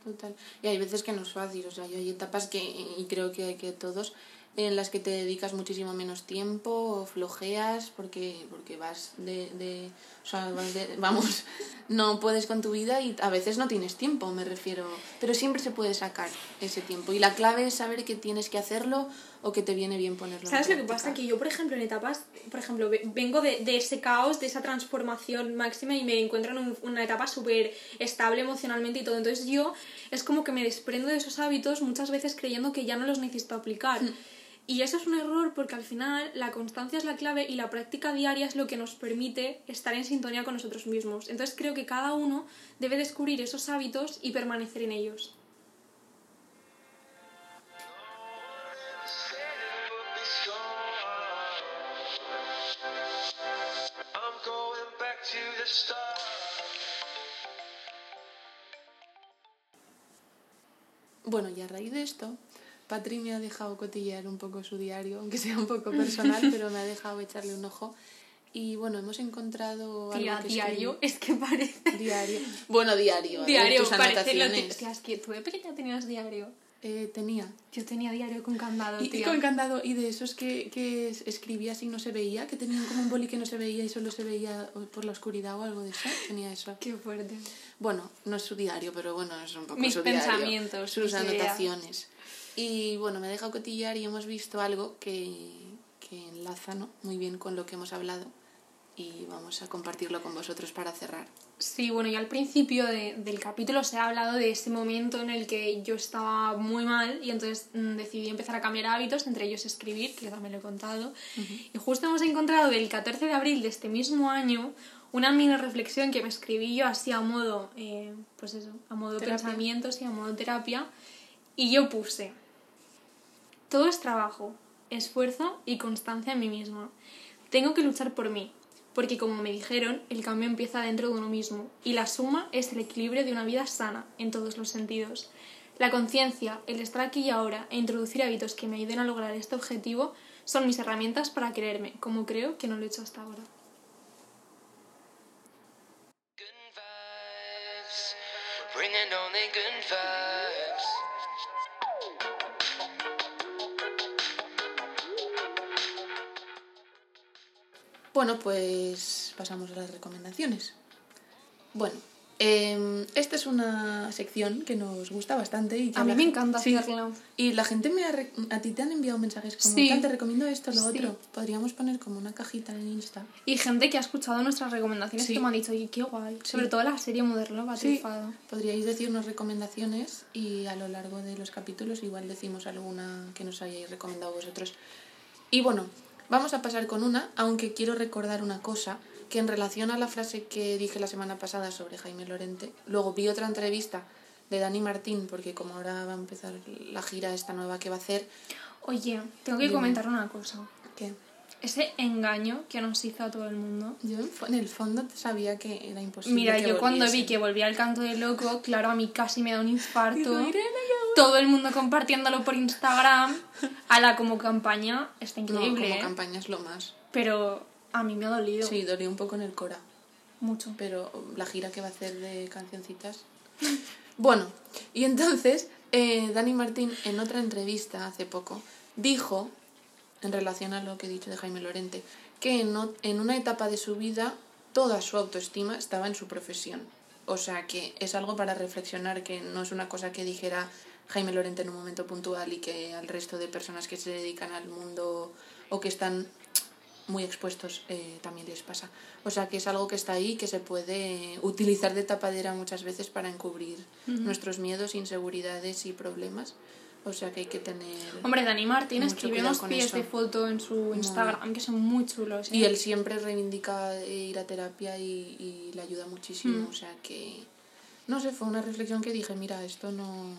Total. 0.04 0.36
Y 0.62 0.68
hay 0.68 0.78
veces 0.78 1.02
que 1.02 1.14
no 1.14 1.24
es 1.24 1.32
fácil, 1.32 1.66
o 1.66 1.72
sea, 1.72 1.88
yo 1.88 1.98
hay 1.98 2.10
etapas 2.10 2.48
que, 2.48 2.60
y 2.60 3.06
creo 3.10 3.32
que 3.32 3.44
hay 3.46 3.56
que 3.56 3.72
todos, 3.72 4.14
en 4.58 4.76
las 4.78 4.90
que 4.90 5.00
te 5.02 5.10
dedicas 5.10 5.54
muchísimo 5.54 5.94
menos 5.94 6.24
tiempo, 6.24 6.70
o 6.72 7.06
flojeas, 7.06 7.92
porque, 7.96 8.46
porque 8.50 8.78
vas 8.78 9.12
de, 9.18 9.50
de, 9.58 9.90
o 10.24 10.28
sea, 10.28 10.50
vas 10.52 10.74
de, 10.74 10.96
vamos, 10.98 11.44
no 11.90 12.20
puedes 12.22 12.46
con 12.48 12.62
tu 12.62 12.72
vida 12.72 13.02
y 13.02 13.16
a 13.22 13.30
veces 13.30 13.58
no 13.58 13.68
tienes 13.68 13.96
tiempo, 13.96 14.32
me 14.32 14.46
refiero, 14.46 14.88
pero 15.20 15.34
siempre 15.34 15.62
se 15.62 15.72
puede 15.72 15.94
sacar 15.94 16.30
ese 16.62 16.80
tiempo. 16.82 17.12
Y 17.12 17.20
la 17.20 17.34
clave 17.36 17.68
es 17.68 17.74
saber 17.74 18.06
que 18.06 18.16
tienes 18.16 18.50
que 18.50 18.58
hacerlo 18.58 19.10
o 19.42 19.52
que 19.52 19.62
te 19.62 19.76
viene 19.76 19.98
bien 19.98 20.16
ponerlo. 20.16 20.48
en 20.48 20.52
¿Sabes 20.52 20.70
lo 20.70 20.78
que 20.78 20.84
pasa? 20.84 21.14
Que 21.14 21.26
yo, 21.28 21.38
por 21.38 21.48
ejemplo, 21.48 21.76
en 21.76 21.82
etapas, 21.84 22.22
por 22.50 22.60
ejemplo, 22.60 22.90
ve- 22.90 23.02
vengo 23.14 23.42
de, 23.42 23.60
de 23.60 23.76
ese 23.78 24.00
caos, 24.00 24.40
de 24.40 24.48
esa 24.48 24.62
transformación 24.62 25.54
máxima 25.56 25.96
y 25.96 26.04
me 26.06 26.20
encuentro 26.20 26.52
en 26.54 26.58
un- 26.60 26.78
una 26.82 27.04
etapa 27.04 27.28
súper 27.28 27.74
estable 28.00 28.42
emocionalmente 28.42 29.00
y 29.00 29.04
todo. 29.04 29.18
Entonces 29.18 29.46
yo 29.46 29.74
es 30.12 30.24
como 30.24 30.44
que 30.46 30.52
me 30.54 30.64
desprendo 30.64 31.10
de 31.10 31.18
esos 31.18 31.40
hábitos 31.40 31.82
muchas 31.82 32.10
veces 32.10 32.36
creyendo 32.36 32.72
que 32.72 32.86
ya 32.86 32.96
no 32.96 33.06
los 33.06 33.20
necesito 33.20 33.54
aplicar. 33.56 34.00
Y 34.68 34.82
eso 34.82 34.98
es 34.98 35.06
un 35.06 35.14
error 35.14 35.54
porque 35.54 35.76
al 35.76 35.84
final 35.84 36.32
la 36.34 36.52
constancia 36.52 36.98
es 36.98 37.06
la 37.06 37.18
clave 37.18 37.46
y 37.48 37.56
la 37.56 37.70
práctica 37.70 38.14
diaria 38.14 38.48
es 38.48 38.56
lo 38.56 38.66
que 38.66 38.78
nos 38.78 38.96
permite 38.96 39.62
estar 39.68 39.94
en 39.94 40.04
sintonía 40.04 40.44
con 40.44 40.56
nosotros 40.56 40.88
mismos. 40.88 41.30
Entonces 41.30 41.56
creo 41.56 41.76
que 41.76 41.86
cada 41.86 42.14
uno 42.14 42.48
debe 42.80 42.98
descubrir 42.98 43.42
esos 43.42 43.70
hábitos 43.70 44.20
y 44.24 44.32
permanecer 44.32 44.82
en 44.82 44.92
ellos. 44.92 45.36
Bueno, 61.24 61.50
y 61.50 61.62
a 61.62 61.68
raíz 61.68 61.92
de 61.92 62.02
esto, 62.02 62.38
Patri 62.88 63.20
me 63.20 63.34
ha 63.34 63.40
dejado 63.40 63.78
cotillear 63.78 64.28
un 64.28 64.38
poco 64.38 64.64
su 64.64 64.78
diario, 64.78 65.20
aunque 65.20 65.38
sea 65.38 65.58
un 65.58 65.68
poco 65.68 65.92
personal, 65.92 66.42
pero 66.52 66.70
me 66.70 66.80
ha 66.80 66.84
dejado 66.86 67.20
echarle 67.20 67.54
un 67.56 67.66
ojo. 67.66 67.96
Y 68.54 68.78
bueno, 68.78 69.00
hemos 69.00 69.20
encontrado 69.20 70.12
Tía, 70.18 70.38
algo 70.38 70.48
que 70.48 70.54
diario, 70.54 70.94
escribí- 70.94 70.98
es 71.02 71.20
que 71.20 71.34
parece... 71.36 71.98
Diario. 71.98 72.40
Bueno, 72.70 72.96
diario. 72.96 73.44
Diario, 73.44 73.80
tus 73.82 73.90
parece 73.90 74.34
lo 74.34 74.44
anotaciones. 74.46 74.78
Tía, 74.78 74.92
es 74.92 75.00
que 75.00 75.18
tú 75.18 75.32
de 75.32 75.42
pequeña 75.42 75.76
tenías 75.76 76.08
diario. 76.08 76.48
Eh, 76.82 77.12
tenía. 77.14 77.52
Yo 77.74 77.84
tenía 77.84 78.12
diario 78.12 78.44
con 78.44 78.58
candado, 78.58 79.04
Y, 79.04 79.10
tía. 79.10 79.26
con 79.26 79.42
candado, 79.42 79.82
y 79.84 79.94
de 79.96 80.08
esos 80.08 80.36
que, 80.36 80.70
que 80.70 81.10
es- 81.10 81.24
escribías 81.26 81.82
y 81.82 81.88
no 81.88 81.98
se 82.00 82.12
veía, 82.12 82.46
que 82.48 82.56
tenían 82.58 82.86
como 82.86 83.02
un 83.02 83.10
boli 83.10 83.28
que 83.28 83.38
no 83.38 83.46
se 83.48 83.58
veía 83.58 83.84
y 83.84 83.90
solo 83.90 84.12
se 84.12 84.24
veía 84.24 84.70
por 84.94 85.04
la 85.04 85.12
oscuridad 85.12 85.60
o 85.60 85.64
algo 85.64 85.82
de 85.82 85.90
eso. 85.90 86.08
Tenía 86.28 86.54
eso. 86.54 86.78
Qué 86.80 86.94
fuerte. 86.94 87.36
Bueno, 87.80 88.10
no 88.26 88.36
es 88.38 88.44
su 88.44 88.56
diario, 88.56 88.94
pero 88.94 89.16
bueno, 89.16 89.34
es 89.44 89.56
un 89.56 89.66
poco 89.66 89.80
Mis 89.80 89.96
su 89.96 90.04
diario, 90.04 90.22
pensamientos, 90.22 90.92
sus 90.92 91.12
ideas. 91.12 91.58
Y 92.56 92.98
bueno, 92.98 93.20
me 93.20 93.28
ha 93.28 93.30
dejado 93.30 93.52
cotillar 93.52 93.98
y 93.98 94.06
hemos 94.06 94.26
visto 94.26 94.62
algo 94.62 94.96
que, 95.00 95.32
que 96.10 96.28
enlaza 96.30 96.74
¿no? 96.76 96.90
muy 97.04 97.18
bien 97.18 97.38
con 97.38 97.56
lo 97.56 97.66
que 97.66 97.76
hemos 97.76 97.92
hablado 97.94 98.26
y 98.98 99.26
vamos 99.30 99.62
a 99.62 99.68
compartirlo 99.68 100.22
con 100.24 100.34
vosotros 100.34 100.72
para 100.72 100.94
cerrar. 100.94 101.28
Sí, 101.58 101.90
bueno, 101.90 102.10
ya 102.10 102.20
al 102.20 102.28
principio 102.28 102.86
de- 102.86 103.16
del 103.18 103.42
capítulo 103.42 103.84
se 103.84 103.98
ha 103.98 104.06
hablado 104.08 104.38
de 104.38 104.52
ese 104.52 104.70
momento 104.70 105.20
en 105.22 105.30
el 105.30 105.48
que 105.48 105.84
yo 105.84 105.96
estaba 105.96 106.56
muy 106.56 106.86
mal 106.86 107.20
y 107.22 107.30
entonces 107.32 107.68
mm, 107.74 107.98
decidí 107.98 108.30
empezar 108.30 108.56
a 108.56 108.62
cambiar 108.62 108.86
hábitos, 108.86 109.28
entre 109.28 109.46
ellos 109.48 109.66
escribir, 109.66 110.16
que 110.16 110.26
yo 110.26 110.32
también 110.32 110.54
lo 110.54 110.60
he 110.60 110.62
contado. 110.62 111.14
Y 111.74 111.78
justo 111.78 112.08
hemos 112.08 112.22
encontrado 112.22 112.72
el 112.72 112.88
14 112.88 113.26
de 113.26 113.34
abril 113.34 113.62
de 113.62 113.68
este 113.68 113.90
mismo 113.90 114.30
año 114.32 114.72
una 115.12 115.32
mini 115.34 115.56
reflexión 115.58 116.12
que 116.12 116.22
me 116.22 116.30
escribí 116.30 116.76
yo 116.78 116.86
así 116.88 117.12
a 117.12 117.20
modo, 117.20 117.70
eh, 117.76 118.14
pues 118.38 118.54
eso, 118.54 118.70
a 118.90 118.96
modo 118.96 119.18
Terapia. 119.18 119.36
pensamientos 119.46 120.02
y 120.02 120.06
a 120.06 120.10
modo 120.10 120.34
terapia. 120.36 120.88
Y 121.58 121.72
yo 121.72 121.88
puse, 121.90 122.34
todo 123.70 123.88
es 123.88 124.00
trabajo, 124.00 124.54
esfuerzo 124.90 125.60
y 125.66 125.78
constancia 125.78 126.34
en 126.34 126.40
mí 126.40 126.50
misma. 126.50 126.90
Tengo 127.50 127.74
que 127.74 127.82
luchar 127.82 128.14
por 128.14 128.30
mí, 128.30 128.52
porque 128.94 129.18
como 129.18 129.36
me 129.42 129.52
dijeron, 129.52 130.02
el 130.10 130.24
cambio 130.24 130.48
empieza 130.48 130.82
dentro 130.82 131.10
de 131.10 131.16
uno 131.16 131.30
mismo 131.30 131.70
y 131.84 131.94
la 131.94 132.08
suma 132.08 132.48
es 132.52 132.72
el 132.72 132.80
equilibrio 132.80 133.26
de 133.26 133.32
una 133.32 133.44
vida 133.44 133.68
sana 133.68 134.06
en 134.18 134.32
todos 134.32 134.58
los 134.58 134.70
sentidos. 134.70 135.32
La 135.78 135.92
conciencia, 135.92 136.62
el 136.68 136.80
estar 136.80 137.02
aquí 137.02 137.22
y 137.22 137.30
ahora 137.30 137.68
e 137.70 137.78
introducir 137.78 138.24
hábitos 138.24 138.54
que 138.54 138.68
me 138.68 138.78
ayuden 138.78 139.00
a 139.00 139.04
lograr 139.04 139.34
este 139.36 139.56
objetivo 139.56 140.14
son 140.46 140.68
mis 140.68 140.80
herramientas 140.80 141.30
para 141.30 141.52
quererme, 141.52 141.94
como 142.00 142.26
creo 142.26 142.58
que 142.58 142.68
no 142.68 142.78
lo 142.78 142.84
he 142.84 142.88
hecho 142.88 143.02
hasta 143.02 143.22
ahora. 143.22 143.44
Bueno, 158.16 158.40
pues 158.40 159.34
pasamos 159.38 159.70
a 159.72 159.76
las 159.76 159.92
recomendaciones. 159.92 160.74
Bueno, 161.74 161.96
eh, 162.40 163.06
esta 163.14 163.36
es 163.36 163.46
una 163.46 164.10
sección 164.14 164.62
que 164.62 164.78
nos 164.78 165.12
gusta 165.12 165.36
bastante 165.36 165.78
y 165.78 165.92
A 165.96 166.04
mí 166.06 166.12
la 166.12 166.16
me 166.16 166.24
encanta 166.24 166.60
sí. 166.60 166.74
hacerla. 166.78 167.12
Y 167.36 167.52
la 167.52 167.66
gente 167.66 167.90
me 167.90 168.06
ha 168.06 168.14
re- 168.14 168.32
a 168.52 168.62
ti 168.62 168.72
te 168.72 168.84
han 168.84 168.94
enviado 168.94 169.20
mensajes 169.20 169.58
como 169.58 169.76
Sí. 169.76 169.90
"Tal, 169.90 170.00
te 170.00 170.08
recomiendo 170.08 170.48
esto, 170.48 170.72
lo 170.72 170.80
Sí. 170.80 170.88
otro. 171.00 171.20
Podríamos 171.34 171.74
poner 171.74 172.00
como 172.00 172.18
una 172.18 172.32
cajita 172.34 172.72
en 172.72 172.88
Insta. 172.88 173.26
Y 173.46 173.58
gente 173.58 173.90
que 173.90 173.98
ha 173.98 174.02
escuchado 174.02 174.42
nuestras 174.44 174.72
recomendaciones 174.72 175.28
que 175.28 175.38
me 175.38 175.48
han 175.48 175.52
dicho, 175.54 175.74
oye, 175.74 175.90
qué 175.90 176.04
guay. 176.04 176.40
Sobre 176.46 176.68
todo 176.68 176.84
la 176.84 176.98
serie 176.98 177.22
moderna, 177.24 177.66
va 177.66 177.76
Sí, 177.76 177.82
triunfado. 178.00 178.34
podríais 178.50 178.86
decirnos 178.86 179.26
recomendaciones 179.26 180.24
y 180.32 180.68
a 180.68 180.78
lo 180.78 180.88
largo 180.88 181.18
de 181.22 181.38
los 181.38 181.52
capítulos 181.52 182.02
igual 182.02 182.30
decimos 182.30 182.66
alguna 182.66 183.28
que 183.36 183.44
nos 183.44 183.62
hayáis 183.62 183.90
recomendado 183.90 184.34
vosotros. 184.34 184.74
Y 185.52 185.60
bueno, 185.60 185.86
vamos 186.30 186.54
a 186.54 186.62
pasar 186.62 186.88
con 186.88 187.04
una, 187.04 187.30
aunque 187.36 187.74
quiero 187.74 187.96
recordar 187.96 188.42
una 188.44 188.62
cosa, 188.62 188.98
que 189.30 189.40
en 189.40 189.48
relación 189.48 189.90
a 189.92 189.98
la 189.98 190.08
frase 190.08 190.44
que 190.44 190.78
dije 190.78 191.00
la 191.00 191.08
semana 191.08 191.38
pasada 191.40 191.72
sobre 191.72 191.98
Jaime 191.98 192.26
Lorente, 192.26 192.72
luego 192.88 193.14
vi 193.14 193.28
otra 193.28 193.48
entrevista 193.48 194.04
de 194.50 194.60
Dani 194.60 194.80
Martín, 194.82 195.26
porque 195.28 195.54
como 195.56 195.74
ahora 195.76 196.06
va 196.06 196.12
a 196.12 196.16
empezar 196.16 196.54
la 196.92 197.02
gira 197.02 197.34
esta 197.34 197.54
nueva 197.54 197.80
que 197.80 197.90
va 197.90 197.96
a 197.96 198.00
hacer, 198.00 198.28
Oye, 198.88 199.20
tengo 199.44 199.58
que 199.58 199.64
Dime. 199.64 199.74
comentar 199.74 200.08
una 200.08 200.30
cosa. 200.30 200.60
que 200.96 201.12
Ese 201.64 201.92
engaño 201.98 202.66
que 202.70 202.80
nos 202.82 203.04
hizo 203.04 203.24
a 203.24 203.32
todo 203.32 203.48
el 203.50 203.56
mundo. 203.56 203.96
yo 204.04 204.18
en 204.48 204.54
el 204.54 204.68
fondo 204.70 205.04
sabía 205.16 205.58
que 205.58 205.90
era 205.90 206.04
imposible. 206.04 206.36
Mira, 206.36 206.56
que 206.58 206.68
yo 206.68 206.78
cuando 206.78 207.10
vi 207.10 207.26
que 207.26 207.40
volvía 207.40 207.66
al 207.66 207.76
canto 207.76 208.02
del 208.02 208.20
loco, 208.20 208.62
claro, 208.62 208.90
a 208.92 208.96
mí 208.96 209.08
casi 209.08 209.42
me 209.42 209.54
da 209.54 209.60
un 209.62 209.70
infarto. 209.80 210.20
Digo, 210.20 210.40
"Irene, 210.40 210.54
qué 210.85 210.85
Todo 211.16 211.38
el 211.38 211.48
mundo 211.48 211.72
compartiéndolo 211.72 212.44
por 212.44 212.56
Instagram. 212.56 213.36
A 213.90 214.00
la 214.00 214.16
como 214.16 214.38
campaña 214.38 215.10
está 215.20 215.42
No, 215.42 215.48
increíble, 215.52 215.88
como 215.90 215.96
¿eh? 215.96 216.02
campaña 216.02 216.40
es 216.40 216.50
lo 216.50 216.60
más. 216.60 216.94
Pero 217.12 217.66
a 217.94 218.04
mí 218.04 218.16
me 218.16 218.26
ha 218.26 218.30
dolido 218.30 218.68
Sí, 218.68 218.84
dolió 218.84 219.10
un 219.10 219.16
poco 219.16 219.36
en 219.36 219.42
el 219.42 219.54
Cora. 219.54 219.78
mucho. 220.42 220.74
pero 220.78 221.12
la 221.36 221.46
gira 221.46 221.72
que 221.72 221.82
va 221.82 221.88
a 221.88 221.92
hacer 221.92 222.14
de 222.20 222.48
cancioncitas. 222.50 223.22
Bueno, 224.18 224.48
y 224.94 225.04
entonces 225.04 225.68
eh, 225.92 226.32
Dani 226.34 226.54
Martín 226.54 226.90
en 227.04 227.20
otra 227.20 227.40
entrevista 227.42 228.08
hace 228.08 228.26
poco 228.26 228.62
dijo, 228.96 229.50
en 230.22 230.32
relación 230.32 230.72
a 230.74 230.82
lo 230.82 230.98
que 230.98 231.08
he 231.08 231.10
dicho 231.10 231.30
de 231.30 231.36
Jaime 231.36 231.60
Lorente, 231.60 232.02
que 232.40 232.62
en 232.62 233.20
una 233.20 233.36
etapa 233.36 233.68
de 233.68 233.76
su 233.76 233.96
vida 233.98 234.34
toda 234.72 235.02
su 235.02 235.18
autoestima 235.18 235.78
estaba 235.78 236.08
en 236.08 236.16
su 236.16 236.28
profesión. 236.28 236.82
O 237.26 237.36
sea 237.36 237.68
que 237.68 237.94
es 238.00 238.16
algo 238.16 238.38
para 238.38 238.54
reflexionar, 238.54 239.22
que 239.24 239.42
no 239.42 239.64
es 239.64 239.74
una 239.74 239.90
cosa 239.90 240.14
que 240.14 240.24
dijera 240.24 240.70
Jaime 241.08 241.32
Lorente 241.32 241.62
en 241.62 241.70
un 241.70 241.76
momento 241.76 242.06
puntual 242.06 242.52
y 242.54 242.58
que 242.58 242.94
al 242.94 243.08
resto 243.08 243.38
de 243.38 243.48
personas 243.48 243.88
que 243.88 243.98
se 243.98 244.10
dedican 244.10 244.52
al 244.52 244.68
mundo 244.68 245.34
o 245.70 245.80
que 245.80 245.88
están 245.88 246.28
muy 247.08 247.24
expuestos 247.24 247.84
eh, 247.90 248.18
también 248.22 248.48
les 248.48 248.64
pasa. 248.64 248.90
O 249.24 249.30
sea 249.30 249.48
que 249.48 249.58
es 249.58 249.68
algo 249.68 249.88
que 249.88 249.96
está 249.96 250.14
ahí, 250.14 250.36
que 250.36 250.48
se 250.48 250.60
puede 250.60 251.40
utilizar 251.42 251.94
de 251.94 252.04
tapadera 252.04 252.54
muchas 252.54 252.84
veces 252.84 253.10
para 253.10 253.30
encubrir 253.30 253.78
nuestros 254.08 254.60
miedos, 254.60 254.96
inseguridades 254.96 255.86
y 255.86 255.94
problemas. 255.94 256.56
O 257.04 257.14
sea 257.14 257.32
que 257.32 257.42
hay 257.42 257.46
que 257.46 257.60
tener... 257.60 258.00
Hombre, 258.24 258.44
Dani 258.44 258.66
Martín 258.66 259.08
cuidado 259.22 259.50
unos 259.50 259.60
pies 259.60 259.86
eso. 259.86 259.98
de 259.98 260.04
foto 260.04 260.48
en 260.48 260.60
su 260.60 260.96
Instagram 260.96 261.54
que 261.54 261.60
son 261.60 261.80
muy 261.80 262.08
chulos. 262.08 262.52
¿eh? 262.52 262.58
Y 262.58 262.66
él 262.66 262.78
siempre 262.78 263.20
reivindica 263.20 263.96
eh, 264.02 264.12
ir 264.12 264.40
a 264.40 264.48
terapia 264.48 264.98
y, 264.98 265.36
y 265.40 265.72
le 265.76 265.84
ayuda 265.84 266.08
muchísimo. 266.08 266.66
Mm. 266.66 266.70
O 266.70 266.74
sea 266.74 266.92
que, 267.04 267.44
no 268.08 268.20
sé, 268.20 268.32
fue 268.32 268.48
una 268.48 268.64
reflexión 268.64 269.04
que 269.04 269.12
dije, 269.12 269.36
mira, 269.36 269.64
esto 269.64 269.92
no, 269.92 270.36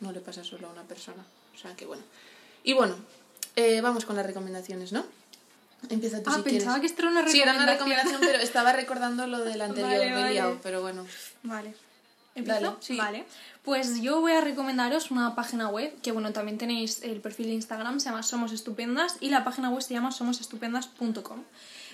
no 0.00 0.12
le 0.12 0.20
pasa 0.20 0.44
solo 0.44 0.68
a 0.68 0.72
una 0.72 0.82
persona. 0.82 1.24
O 1.54 1.58
sea 1.58 1.74
que 1.74 1.86
bueno. 1.86 2.02
Y 2.64 2.72
bueno, 2.72 2.96
eh, 3.56 3.80
vamos 3.80 4.04
con 4.04 4.16
las 4.16 4.26
recomendaciones, 4.26 4.92
¿no? 4.92 5.04
Empieza 5.90 6.22
tú 6.22 6.30
Ah, 6.30 6.36
si 6.36 6.42
pensaba 6.42 6.74
quieres. 6.74 6.80
que 6.80 6.86
esto 6.86 7.02
era 7.02 7.10
una 7.10 7.28
Sí, 7.30 7.40
era 7.40 7.52
una 7.54 7.66
recomendación. 7.66 8.12
recomendación, 8.12 8.20
pero 8.32 8.42
estaba 8.44 8.72
recordando 8.72 9.26
lo 9.26 9.38
del 9.40 9.60
anterior, 9.62 9.90
Vale, 10.14 10.40
vale. 10.40 10.58
pero 10.62 10.80
bueno. 10.82 11.06
Vale. 11.44 11.74
¿Empiezo? 12.38 12.60
Dale, 12.60 12.76
sí. 12.80 12.96
Vale. 12.96 13.24
Pues 13.62 14.00
yo 14.00 14.20
voy 14.20 14.32
a 14.32 14.40
recomendaros 14.40 15.10
una 15.10 15.34
página 15.34 15.68
web, 15.68 15.92
que 16.00 16.12
bueno, 16.12 16.32
también 16.32 16.56
tenéis 16.56 17.02
el 17.02 17.20
perfil 17.20 17.48
de 17.48 17.54
Instagram, 17.54 18.00
se 18.00 18.08
llama 18.08 18.22
Somos 18.22 18.52
Estupendas, 18.52 19.18
y 19.20 19.28
la 19.28 19.44
página 19.44 19.68
web 19.68 19.82
se 19.82 19.92
llama 19.92 20.10
somosestupendas.com. 20.10 21.42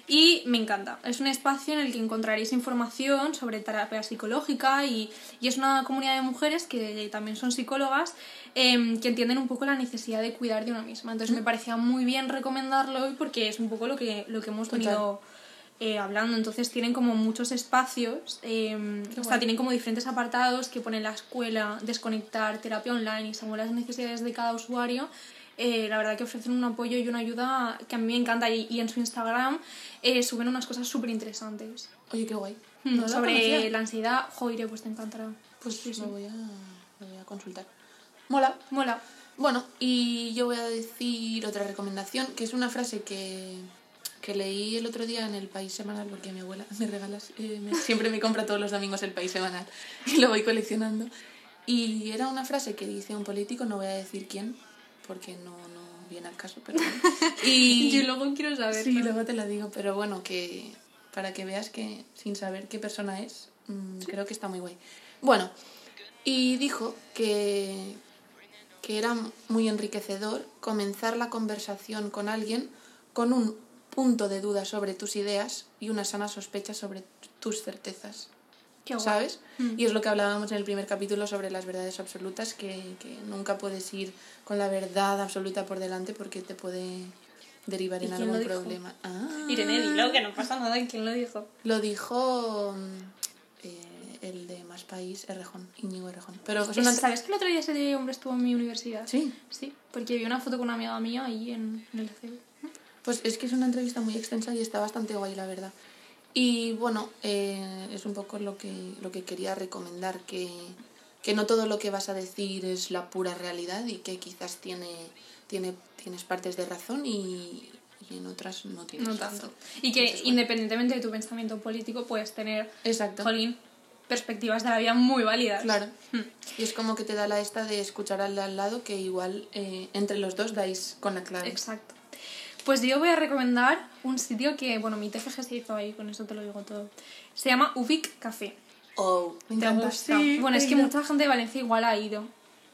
Y 0.06 0.42
me 0.46 0.58
encanta. 0.58 0.98
Es 1.02 1.20
un 1.20 1.26
espacio 1.26 1.72
en 1.72 1.80
el 1.80 1.92
que 1.92 1.98
encontraréis 1.98 2.52
información 2.52 3.34
sobre 3.34 3.60
terapia 3.60 4.02
psicológica 4.02 4.84
y, 4.84 5.10
y 5.40 5.48
es 5.48 5.56
una 5.56 5.82
comunidad 5.84 6.14
de 6.14 6.22
mujeres 6.22 6.66
que 6.66 7.08
también 7.10 7.36
son 7.36 7.52
psicólogas 7.52 8.14
em, 8.54 9.00
que 9.00 9.08
entienden 9.08 9.38
un 9.38 9.48
poco 9.48 9.64
la 9.64 9.76
necesidad 9.76 10.20
de 10.20 10.34
cuidar 10.34 10.66
de 10.66 10.72
una 10.72 10.82
misma. 10.82 11.12
Entonces 11.12 11.34
me 11.34 11.42
parecía 11.42 11.78
muy 11.78 12.04
bien 12.04 12.28
recomendarlo 12.28 13.04
hoy 13.04 13.14
porque 13.16 13.48
es 13.48 13.58
un 13.58 13.70
poco 13.70 13.86
lo 13.88 13.96
que, 13.96 14.26
lo 14.28 14.42
que 14.42 14.50
hemos 14.50 14.68
Total. 14.68 15.18
Eh, 15.80 15.98
hablando. 15.98 16.36
Entonces 16.36 16.70
tienen 16.70 16.92
como 16.92 17.14
muchos 17.16 17.52
espacios, 17.52 18.38
eh, 18.42 19.02
o 19.18 19.24
sea, 19.24 19.38
tienen 19.38 19.56
como 19.56 19.70
diferentes 19.70 20.06
apartados 20.06 20.68
que 20.68 20.80
ponen 20.80 21.02
la 21.02 21.10
escuela, 21.12 21.78
desconectar, 21.82 22.58
terapia 22.58 22.92
online 22.92 23.28
y 23.30 23.34
según 23.34 23.58
las 23.58 23.70
necesidades 23.70 24.22
de 24.22 24.32
cada 24.32 24.52
usuario. 24.54 25.08
eh, 25.56 25.86
la 25.88 25.98
verdad 25.98 26.16
que 26.16 26.24
ofrecen 26.24 26.50
un 26.52 26.64
apoyo 26.64 26.96
y 26.98 27.06
una 27.08 27.20
ayuda 27.20 27.78
que 27.88 27.94
a 27.94 27.98
mí 27.98 28.06
me 28.12 28.16
encanta 28.16 28.50
y, 28.50 28.66
y 28.70 28.80
en 28.80 28.88
su 28.88 28.98
Instagram 28.98 29.58
eh, 30.02 30.22
suben 30.24 30.48
unas 30.48 30.66
cosas 30.66 30.88
súper 30.88 31.10
interesantes 31.10 31.88
Oye, 32.12 32.26
qué 32.26 32.34
guay. 32.34 32.56
Hmm, 32.84 32.96
No 32.96 33.08
sobre 33.08 33.70
la 33.70 33.78
ansiedad. 33.78 34.26
Joder, 34.34 34.68
pues 34.68 34.82
te 34.82 34.88
encantará. 34.88 35.28
Pues 35.62 35.76
sí, 35.76 35.94
sí. 35.94 36.00
Lo, 36.02 36.08
voy 36.08 36.24
a, 36.26 36.30
lo 37.00 37.06
voy 37.08 37.18
a 37.20 37.24
consultar. 37.24 37.64
Mola. 38.28 38.54
Mola. 38.70 39.00
Bueno, 39.36 39.64
y 39.80 40.32
yo 40.34 40.46
voy 40.46 40.56
a 40.56 40.64
decir 40.64 41.44
otra 41.46 41.64
recomendación, 41.64 42.26
que 42.36 42.44
es 42.44 42.52
una 42.52 42.68
frase 42.68 43.02
que, 43.02 43.56
que 44.24 44.34
leí 44.34 44.76
el 44.78 44.86
otro 44.86 45.04
día 45.04 45.26
en 45.26 45.34
el 45.34 45.48
País 45.48 45.70
Semanal, 45.74 46.06
porque 46.06 46.32
mi 46.32 46.40
abuela 46.40 46.64
me 46.78 46.86
regala, 46.86 47.18
eh, 47.38 47.60
me- 47.62 47.74
siempre 47.74 48.08
me 48.08 48.20
compra 48.20 48.46
todos 48.46 48.58
los 48.58 48.70
domingos 48.70 49.02
el 49.02 49.12
País 49.12 49.30
Semanal 49.30 49.66
y 50.06 50.16
lo 50.16 50.30
voy 50.30 50.42
coleccionando. 50.42 51.06
Y 51.66 52.10
era 52.10 52.28
una 52.28 52.46
frase 52.46 52.74
que 52.74 52.86
dice 52.86 53.14
un 53.14 53.24
político, 53.24 53.66
no 53.66 53.76
voy 53.76 53.86
a 53.86 53.90
decir 53.90 54.26
quién, 54.26 54.56
porque 55.06 55.36
no, 55.36 55.50
no 55.50 55.82
viene 56.08 56.28
al 56.28 56.36
caso, 56.36 56.62
pero. 56.64 56.78
Y 57.44 57.90
Yo 57.90 58.02
luego 58.06 58.32
quiero 58.34 58.56
saber. 58.56 58.82
Sí, 58.82 58.92
luego 58.92 59.26
te 59.26 59.34
la 59.34 59.46
digo, 59.46 59.70
pero 59.74 59.94
bueno, 59.94 60.22
que 60.22 60.72
para 61.12 61.34
que 61.34 61.44
veas 61.44 61.68
que 61.68 62.04
sin 62.14 62.34
saber 62.34 62.66
qué 62.68 62.78
persona 62.78 63.20
es, 63.20 63.50
mm, 63.68 63.98
creo 64.06 64.24
que 64.24 64.32
está 64.32 64.48
muy 64.48 64.60
guay. 64.60 64.76
Bueno, 65.20 65.50
y 66.24 66.56
dijo 66.56 66.96
que, 67.14 67.94
que 68.80 68.96
era 68.98 69.14
muy 69.48 69.68
enriquecedor 69.68 70.46
comenzar 70.60 71.18
la 71.18 71.28
conversación 71.28 72.08
con 72.10 72.30
alguien 72.30 72.70
con 73.12 73.32
un 73.34 73.56
punto 73.94 74.28
de 74.28 74.40
duda 74.40 74.64
sobre 74.64 74.94
tus 74.94 75.16
ideas 75.16 75.66
y 75.80 75.90
una 75.90 76.04
sana 76.04 76.28
sospecha 76.28 76.74
sobre 76.74 77.04
tus 77.40 77.62
certezas. 77.62 78.28
Qué. 78.84 78.98
¿Sabes? 79.00 79.40
Mm. 79.58 79.78
Y 79.78 79.86
es 79.86 79.94
lo 79.94 80.02
que 80.02 80.10
hablábamos 80.10 80.50
en 80.52 80.58
el 80.58 80.64
primer 80.64 80.86
capítulo 80.86 81.26
sobre 81.26 81.50
las 81.50 81.64
verdades 81.64 82.00
absolutas, 82.00 82.52
que, 82.52 82.96
que 82.98 83.16
nunca 83.28 83.56
puedes 83.56 83.94
ir 83.94 84.12
con 84.44 84.58
la 84.58 84.68
verdad 84.68 85.22
absoluta 85.22 85.64
por 85.64 85.78
delante 85.78 86.12
porque 86.12 86.42
te 86.42 86.54
puede 86.54 87.06
derivar 87.66 88.02
¿Y 88.02 88.06
en 88.06 88.12
algún 88.12 88.42
problema. 88.42 88.94
Ah, 89.02 89.46
Irene, 89.48 89.80
dilo, 89.80 90.12
que 90.12 90.20
no 90.20 90.34
pasa 90.34 90.58
nada. 90.58 90.76
¿Quién 90.86 91.04
lo 91.04 91.12
dijo? 91.12 91.46
Lo 91.62 91.80
dijo 91.80 92.74
mm, 92.76 93.66
eh, 93.66 94.18
el 94.22 94.46
de 94.46 94.64
Más 94.64 94.84
País, 94.84 95.26
Errejón, 95.28 95.66
Íñigo 95.78 96.08
Errejón. 96.08 96.38
Pero 96.44 96.62
es 96.62 96.76
una... 96.76 96.92
¿Sabes 96.92 97.22
que 97.22 97.28
el 97.28 97.34
otro 97.34 97.48
día 97.48 97.60
ese 97.60 97.96
hombre 97.96 98.12
estuvo 98.12 98.34
en 98.34 98.42
mi 98.42 98.54
universidad? 98.54 99.06
Sí, 99.06 99.32
Sí, 99.48 99.72
porque 99.92 100.16
vi 100.16 100.24
una 100.24 100.40
foto 100.40 100.58
con 100.58 100.66
una 100.66 100.74
amiga 100.74 100.98
mía 101.00 101.24
ahí 101.24 101.52
en, 101.52 101.86
en 101.94 102.00
el 102.00 102.10
CEU. 102.10 102.38
Pues 103.04 103.20
es 103.24 103.38
que 103.38 103.46
es 103.46 103.52
una 103.52 103.66
entrevista 103.66 104.00
muy 104.00 104.16
extensa 104.16 104.54
y 104.54 104.60
está 104.60 104.80
bastante 104.80 105.14
guay, 105.14 105.34
la 105.34 105.46
verdad. 105.46 105.72
Y 106.32 106.72
bueno, 106.72 107.10
eh, 107.22 107.88
es 107.92 108.06
un 108.06 108.14
poco 108.14 108.38
lo 108.38 108.58
que, 108.58 108.72
lo 109.00 109.12
que 109.12 109.22
quería 109.22 109.54
recomendar, 109.54 110.18
que, 110.20 110.48
que 111.22 111.34
no 111.34 111.46
todo 111.46 111.66
lo 111.66 111.78
que 111.78 111.90
vas 111.90 112.08
a 112.08 112.14
decir 112.14 112.64
es 112.64 112.90
la 112.90 113.08
pura 113.10 113.34
realidad 113.34 113.86
y 113.86 113.98
que 113.98 114.18
quizás 114.18 114.56
tiene, 114.56 114.90
tiene, 115.46 115.74
tienes 116.02 116.24
partes 116.24 116.56
de 116.56 116.66
razón 116.66 117.06
y, 117.06 117.70
y 118.10 118.16
en 118.18 118.26
otras 118.26 118.64
no 118.64 118.84
tienes 118.84 119.08
No 119.08 119.16
razón. 119.16 119.38
tanto. 119.40 119.54
Y 119.82 119.92
que 119.92 120.00
Entonces, 120.00 120.22
bueno. 120.22 120.30
independientemente 120.30 120.94
de 120.96 121.00
tu 121.00 121.10
pensamiento 121.10 121.58
político 121.58 122.04
puedes 122.06 122.32
tener, 122.32 122.68
Exacto. 122.82 123.22
jolín, 123.22 123.56
perspectivas 124.08 124.64
de 124.64 124.70
la 124.70 124.78
vida 124.78 124.94
muy 124.94 125.22
válidas. 125.22 125.62
Claro. 125.62 125.86
Hmm. 126.12 126.20
Y 126.58 126.62
es 126.64 126.72
como 126.72 126.94
que 126.96 127.04
te 127.04 127.14
da 127.14 127.28
la 127.28 127.38
esta 127.40 127.64
de 127.64 127.80
escuchar 127.80 128.20
al 128.20 128.34
de 128.34 128.42
al 128.42 128.56
lado 128.56 128.82
que 128.82 128.96
igual 128.98 129.46
eh, 129.52 129.88
entre 129.92 130.18
los 130.18 130.34
dos 130.36 130.52
dais 130.54 130.96
con 131.00 131.14
la 131.14 131.22
clave. 131.22 131.48
Exacto. 131.48 131.94
Pues 132.64 132.80
yo 132.82 132.98
voy 132.98 133.08
a 133.08 133.16
recomendar 133.16 133.86
un 134.02 134.18
sitio 134.18 134.56
que, 134.56 134.78
bueno, 134.78 134.96
mi 134.96 135.10
TFG 135.10 135.42
se 135.42 135.56
hizo 135.56 135.74
ahí, 135.74 135.92
con 135.92 136.08
eso 136.08 136.24
te 136.24 136.34
lo 136.34 136.42
digo 136.42 136.60
todo. 136.62 136.88
Se 137.34 137.50
llama 137.50 137.72
Ubic 137.74 138.18
Café. 138.18 138.56
Oh, 138.96 139.34
me 139.48 139.56
¿Te 139.56 139.66
encanta. 139.66 139.86
gusta? 139.86 140.18
Sí, 140.18 140.38
bueno, 140.38 140.56
es 140.56 140.66
que 140.66 140.76
mucha 140.76 141.04
gente 141.04 141.24
de 141.24 141.28
Valencia 141.28 141.60
igual 141.60 141.84
ha 141.84 141.96
ido. 141.96 142.24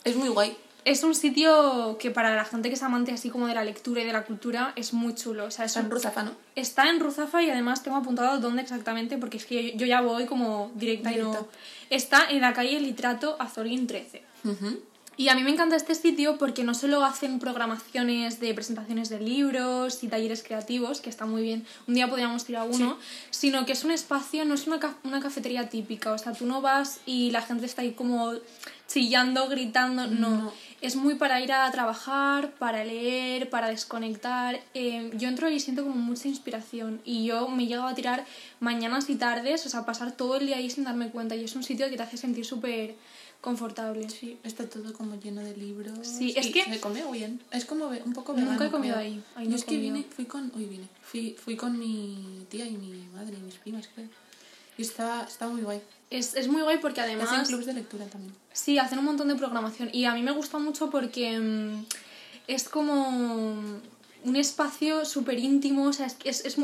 Es 0.05 0.17
muy 0.17 0.29
guay. 0.29 0.57
Es 0.85 1.03
un 1.03 1.15
sitio 1.15 1.99
que 1.99 2.11
para 2.11 2.35
la 2.35 2.45
gente 2.45 2.69
que 2.71 2.75
es 2.75 2.83
amante 2.83 3.13
así 3.13 3.29
como 3.29 3.47
de 3.47 3.55
la 3.55 3.65
lectura 3.65 4.01
y 4.01 4.05
de 4.07 4.13
la 4.13 4.25
cultura 4.25 4.73
es 4.77 4.95
muy 4.95 5.15
chulo. 5.15 5.45
O 5.45 5.51
sea, 5.51 5.67
es 5.67 5.73
Está 5.73 5.81
en 5.81 5.91
Ruzafa, 5.91 6.23
¿no? 6.23 6.33
Está 6.55 6.89
en 6.89 7.01
Ruzafa 7.01 7.43
y 7.43 7.51
además 7.51 7.83
tengo 7.83 7.99
apuntado 7.99 8.41
dónde 8.41 8.63
exactamente 8.63 9.19
porque 9.19 9.37
es 9.37 9.45
que 9.45 9.73
yo, 9.73 9.79
yo 9.79 9.87
ya 9.87 10.01
voy 10.01 10.25
como 10.25 10.71
directa 10.75 11.13
y 11.13 11.17
no... 11.17 11.49
Está 11.91 12.31
en 12.31 12.41
la 12.41 12.55
calle 12.55 12.81
Litrato 12.81 13.37
Azorín 13.39 13.87
13. 13.87 14.23
Ujú. 14.45 14.81
Y 15.21 15.29
a 15.29 15.35
mí 15.35 15.43
me 15.43 15.51
encanta 15.51 15.77
este 15.77 15.95
sitio 15.95 16.39
porque 16.39 16.65
no 16.65 16.73
solo 16.73 17.05
hacen 17.05 17.41
programaciones 17.41 18.41
de 18.41 18.55
presentaciones 18.55 19.11
de 19.11 19.21
libros 19.21 20.03
y 20.03 20.09
talleres 20.09 20.43
creativos, 20.43 21.03
que 21.03 21.11
está 21.11 21.27
muy 21.27 21.43
bien, 21.43 21.67
un 21.87 21.93
día 21.93 22.09
podríamos 22.09 22.49
ir 22.49 22.57
a 22.57 22.65
uno, 22.65 22.97
sino 23.29 23.67
que 23.67 23.73
es 23.73 23.85
un 23.85 23.91
espacio, 23.91 24.47
no 24.47 24.55
es 24.55 24.67
una, 24.67 24.81
una 25.05 25.21
cafetería 25.21 25.69
típica, 25.69 26.13
o 26.13 26.17
sea, 26.17 26.33
tú 26.33 26.47
no 26.47 26.63
vas 26.63 27.01
y 27.05 27.33
la 27.33 27.43
gente 27.43 27.67
está 27.67 27.83
ahí 27.83 27.93
como 27.93 28.33
chillando, 28.89 29.47
gritando, 29.49 30.07
no. 30.07 30.31
No. 30.31 30.53
es 30.81 30.97
muy 30.97 31.17
para 31.17 31.39
ir 31.43 31.53
a 31.53 31.71
trabajar, 31.71 32.53
para 32.53 32.83
leer, 32.83 33.51
para 33.51 33.69
desconectar. 33.69 34.59
Eh, 34.73 35.11
yo 35.19 35.29
entro 35.29 35.51
y 35.51 35.61
siento 35.61 35.85
como 35.85 35.97
mucha 35.97 36.29
inspiración 36.29 37.03
y 37.05 37.27
yo 37.27 37.47
me 37.49 37.67
llego 37.67 37.85
a 37.85 37.95
tirar 37.95 38.25
mañanas 38.59 39.11
y 39.11 39.17
tardes, 39.17 39.67
o 39.67 39.69
sea, 39.69 39.85
pasar 39.85 40.13
todo 40.13 40.37
el 40.37 40.47
día 40.47 40.57
ahí 40.57 40.71
sin 40.71 40.85
darme 40.85 41.11
cuenta 41.11 41.37
y 41.37 41.45
es 41.45 41.55
un 41.55 41.63
sitio 41.63 41.91
que 41.91 41.99
te 41.99 42.03
hace 42.05 42.17
sentir 42.17 42.47
súper 42.47 42.97
confortable. 43.41 44.09
Sí, 44.11 44.39
está 44.45 44.69
todo 44.69 44.93
como 44.93 45.17
lleno 45.21 45.43
de 45.43 45.57
libros. 45.57 45.99
Sí, 46.07 46.35
es 46.37 46.47
y 46.47 46.53
que- 46.53 46.65
se 46.65 46.81
come 46.81 47.03
bien. 47.13 47.41
Es 47.51 47.65
como 47.65 47.87
un 47.89 48.13
poco 48.13 48.33
Nunca 48.33 48.51
vegano. 48.53 48.65
he 48.67 48.71
comido 48.71 48.95
creo. 48.97 49.07
ahí, 49.07 49.25
ahí 49.35 49.45
Yo 49.45 49.51
no 49.51 49.57
es 49.57 49.63
he 49.63 49.67
que 49.67 49.79
vine, 49.79 50.07
fui 50.15 50.25
con, 50.27 50.53
hoy 50.55 50.65
vine, 50.67 50.89
fui, 51.03 51.37
fui 51.43 51.57
con 51.57 51.79
mi 51.79 52.47
tía 52.51 52.67
y 52.67 52.77
mi 52.77 52.93
madre 53.15 53.37
y 53.39 53.43
mis 53.43 53.55
primas, 53.57 53.89
creo. 53.95 54.09
Y 54.79 54.83
está, 54.83 55.25
está 55.25 55.49
muy 55.49 55.63
guay. 55.63 55.81
Es, 56.11 56.35
es 56.35 56.49
muy 56.49 56.63
guay 56.63 56.79
porque 56.81 57.01
Hacen 57.01 57.19
además... 57.21 57.49
clubs 57.49 57.67
de 57.67 57.75
lectura 57.75 58.07
también. 58.07 58.35
Sí, 58.53 58.79
hacen 58.79 58.99
un 58.99 59.05
montón 59.05 59.29
de 59.29 59.35
programación 59.37 59.91
y 59.93 60.05
a 60.07 60.15
mí 60.15 60.23
me 60.23 60.33
gusta 60.33 60.59
mucho 60.59 60.91
porque 60.91 61.39
mm, 61.39 61.85
es 62.47 62.69
como 62.69 63.55
un 64.25 64.37
espacio 64.37 65.05
súper 65.05 65.39
íntimo, 65.39 65.85
o 65.87 65.93
sea, 65.93 66.07
es, 66.07 66.17
es, 66.25 66.45
es, 66.45 66.57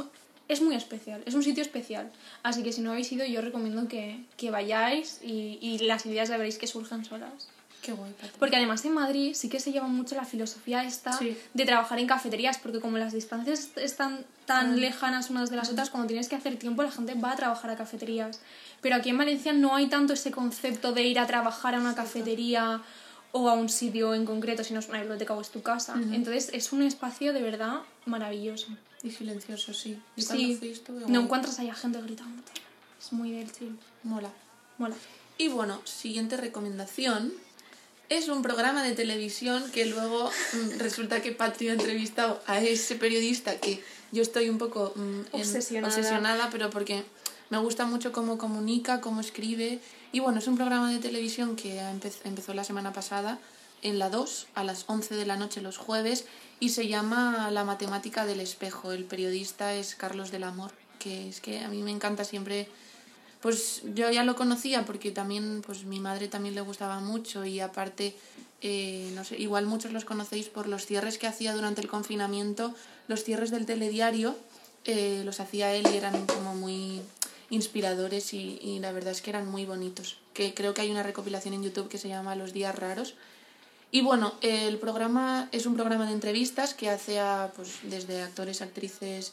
es 0.48 0.60
muy 0.62 0.74
especial, 0.74 1.22
es 1.26 1.34
un 1.34 1.42
sitio 1.42 1.62
especial. 1.62 2.10
Así 2.42 2.62
que 2.62 2.72
si 2.72 2.80
no 2.80 2.92
habéis 2.92 3.10
ido, 3.12 3.24
yo 3.24 3.40
recomiendo 3.40 3.88
que, 3.88 4.20
que 4.36 4.50
vayáis 4.50 5.20
y, 5.22 5.58
y 5.60 5.78
las 5.78 6.06
ideas 6.06 6.28
ya 6.28 6.36
veréis 6.36 6.58
que 6.58 6.66
surjan 6.66 7.04
solas. 7.04 7.48
Qué 7.82 7.92
guay. 7.92 8.12
Porque 8.40 8.56
además 8.56 8.84
en 8.84 8.94
Madrid 8.94 9.32
sí 9.34 9.48
que 9.48 9.60
se 9.60 9.70
lleva 9.70 9.86
mucho 9.86 10.14
la 10.16 10.24
filosofía 10.24 10.82
esta 10.84 11.12
Sí. 11.12 11.36
de 11.54 11.64
trabajar 11.66 11.98
en 12.00 12.06
cafeterías, 12.08 12.58
porque 12.58 12.80
como 12.80 12.98
las 12.98 13.12
distancias 13.12 13.70
están 13.76 14.24
tan 14.44 14.72
Ah. 14.72 14.76
lejanas 14.76 15.30
unas 15.30 15.50
de 15.50 15.56
las 15.56 15.70
otras, 15.70 15.90
cuando 15.90 16.08
tienes 16.08 16.28
que 16.28 16.34
hacer 16.36 16.56
tiempo 16.56 16.82
la 16.82 16.90
gente 16.90 17.14
va 17.14 17.32
a 17.32 17.36
trabajar 17.36 17.70
a 17.70 17.76
cafeterías. 17.76 18.40
Pero 18.80 18.96
aquí 18.96 19.10
en 19.10 19.18
Valencia 19.18 19.52
no 19.52 19.74
hay 19.76 19.86
tanto 19.88 20.14
ese 20.14 20.30
concepto 20.32 20.92
de 20.92 21.02
ir 21.04 21.18
a 21.20 21.26
trabajar 21.26 21.74
a 21.74 21.78
una 21.78 21.94
cafetería 21.94 22.82
o 23.32 23.48
a 23.50 23.52
un 23.54 23.68
sitio 23.68 24.14
en 24.14 24.24
concreto, 24.24 24.64
si 24.64 24.72
no 24.72 24.80
es 24.80 24.88
una 24.88 24.98
biblioteca 25.00 25.34
o 25.34 25.40
es 25.40 25.50
tu 25.50 25.62
casa. 25.62 25.94
Entonces 26.12 26.50
es 26.54 26.72
un 26.72 26.82
espacio 26.82 27.32
de 27.32 27.42
verdad 27.42 27.80
maravilloso. 28.06 28.68
Y 29.06 29.10
silencioso, 29.12 29.72
sí. 29.72 29.98
Y 30.16 30.24
cuando 30.24 30.44
Sí, 30.44 30.56
fui 30.56 30.68
estuve 30.70 31.06
no 31.06 31.20
encuentras 31.20 31.58
ahí 31.60 31.68
a 31.70 31.74
gente 31.74 32.00
gritando. 32.02 32.42
Es 33.00 33.12
muy 33.12 33.30
del 33.32 33.52
chill. 33.52 33.78
Mola. 34.02 34.30
Mola. 34.78 34.96
Y 35.38 35.48
bueno, 35.48 35.80
siguiente 35.84 36.36
recomendación. 36.36 37.32
Es 38.08 38.28
un 38.28 38.42
programa 38.42 38.82
de 38.82 38.92
televisión 38.92 39.64
que 39.72 39.86
luego 39.86 40.30
mm, 40.52 40.70
resulta 40.78 41.22
que 41.22 41.32
Patri 41.32 41.68
ha 41.68 41.72
entrevistado 41.72 42.40
a 42.46 42.60
ese 42.60 42.94
periodista 42.96 43.58
que 43.60 43.82
yo 44.12 44.22
estoy 44.22 44.48
un 44.48 44.58
poco 44.58 44.92
mm, 44.96 45.00
en- 45.00 45.26
Obsesionada. 45.32 45.88
obsesionada, 45.94 46.50
pero 46.50 46.70
porque 46.70 47.04
me 47.50 47.58
gusta 47.58 47.84
mucho 47.86 48.12
cómo 48.12 48.38
comunica, 48.38 49.00
cómo 49.00 49.20
escribe. 49.20 49.80
Y 50.12 50.20
bueno, 50.20 50.38
es 50.38 50.46
un 50.48 50.56
programa 50.56 50.90
de 50.90 50.98
televisión 50.98 51.54
que 51.56 51.80
empe- 51.80 52.12
empezó 52.24 52.54
la 52.54 52.64
semana 52.64 52.92
pasada 52.92 53.38
en 53.86 53.98
la 53.98 54.10
2 54.10 54.48
a 54.54 54.64
las 54.64 54.84
11 54.88 55.14
de 55.14 55.26
la 55.26 55.36
noche 55.36 55.60
los 55.60 55.78
jueves 55.78 56.26
y 56.58 56.70
se 56.70 56.88
llama 56.88 57.50
La 57.52 57.64
matemática 57.64 58.26
del 58.26 58.40
espejo. 58.40 58.92
El 58.92 59.04
periodista 59.04 59.74
es 59.74 59.94
Carlos 59.94 60.30
del 60.30 60.42
Amor, 60.42 60.72
que 60.98 61.28
es 61.28 61.40
que 61.40 61.60
a 61.60 61.68
mí 61.68 61.82
me 61.82 61.92
encanta 61.92 62.24
siempre 62.24 62.68
pues 63.40 63.82
yo 63.94 64.10
ya 64.10 64.24
lo 64.24 64.34
conocía 64.34 64.84
porque 64.84 65.12
también 65.12 65.62
pues 65.64 65.84
mi 65.84 66.00
madre 66.00 66.26
también 66.26 66.54
le 66.54 66.62
gustaba 66.62 66.98
mucho 67.00 67.44
y 67.44 67.60
aparte 67.60 68.16
eh, 68.60 69.12
no 69.14 69.24
sé 69.24 69.36
igual 69.36 69.66
muchos 69.66 69.92
los 69.92 70.04
conocéis 70.04 70.48
por 70.48 70.66
los 70.66 70.86
cierres 70.86 71.18
que 71.18 71.28
hacía 71.28 71.54
durante 71.54 71.80
el 71.80 71.86
confinamiento 71.86 72.74
los 73.06 73.22
cierres 73.22 73.50
del 73.50 73.66
telediario 73.66 74.34
eh, 74.84 75.22
los 75.24 75.38
hacía 75.38 75.74
él 75.74 75.86
y 75.92 75.96
eran 75.96 76.26
como 76.26 76.54
muy 76.54 77.02
inspiradores 77.50 78.32
y, 78.32 78.58
y 78.60 78.80
la 78.80 78.90
verdad 78.90 79.12
es 79.12 79.20
que 79.20 79.30
eran 79.30 79.48
muy 79.48 79.66
bonitos 79.66 80.16
que 80.32 80.54
creo 80.54 80.72
que 80.74 80.80
hay 80.80 80.90
una 80.90 81.02
recopilación 81.02 81.54
en 81.54 81.62
YouTube 81.62 81.88
que 81.88 81.98
se 81.98 82.08
llama 82.08 82.34
Los 82.34 82.52
días 82.52 82.74
raros 82.74 83.14
y 83.92 84.00
bueno, 84.00 84.34
el 84.42 84.78
programa 84.78 85.48
es 85.52 85.66
un 85.66 85.74
programa 85.74 86.06
de 86.06 86.12
entrevistas 86.12 86.74
que 86.74 86.90
hace 86.90 87.20
a, 87.20 87.52
pues, 87.54 87.78
desde 87.84 88.22
actores, 88.22 88.60
actrices, 88.60 89.32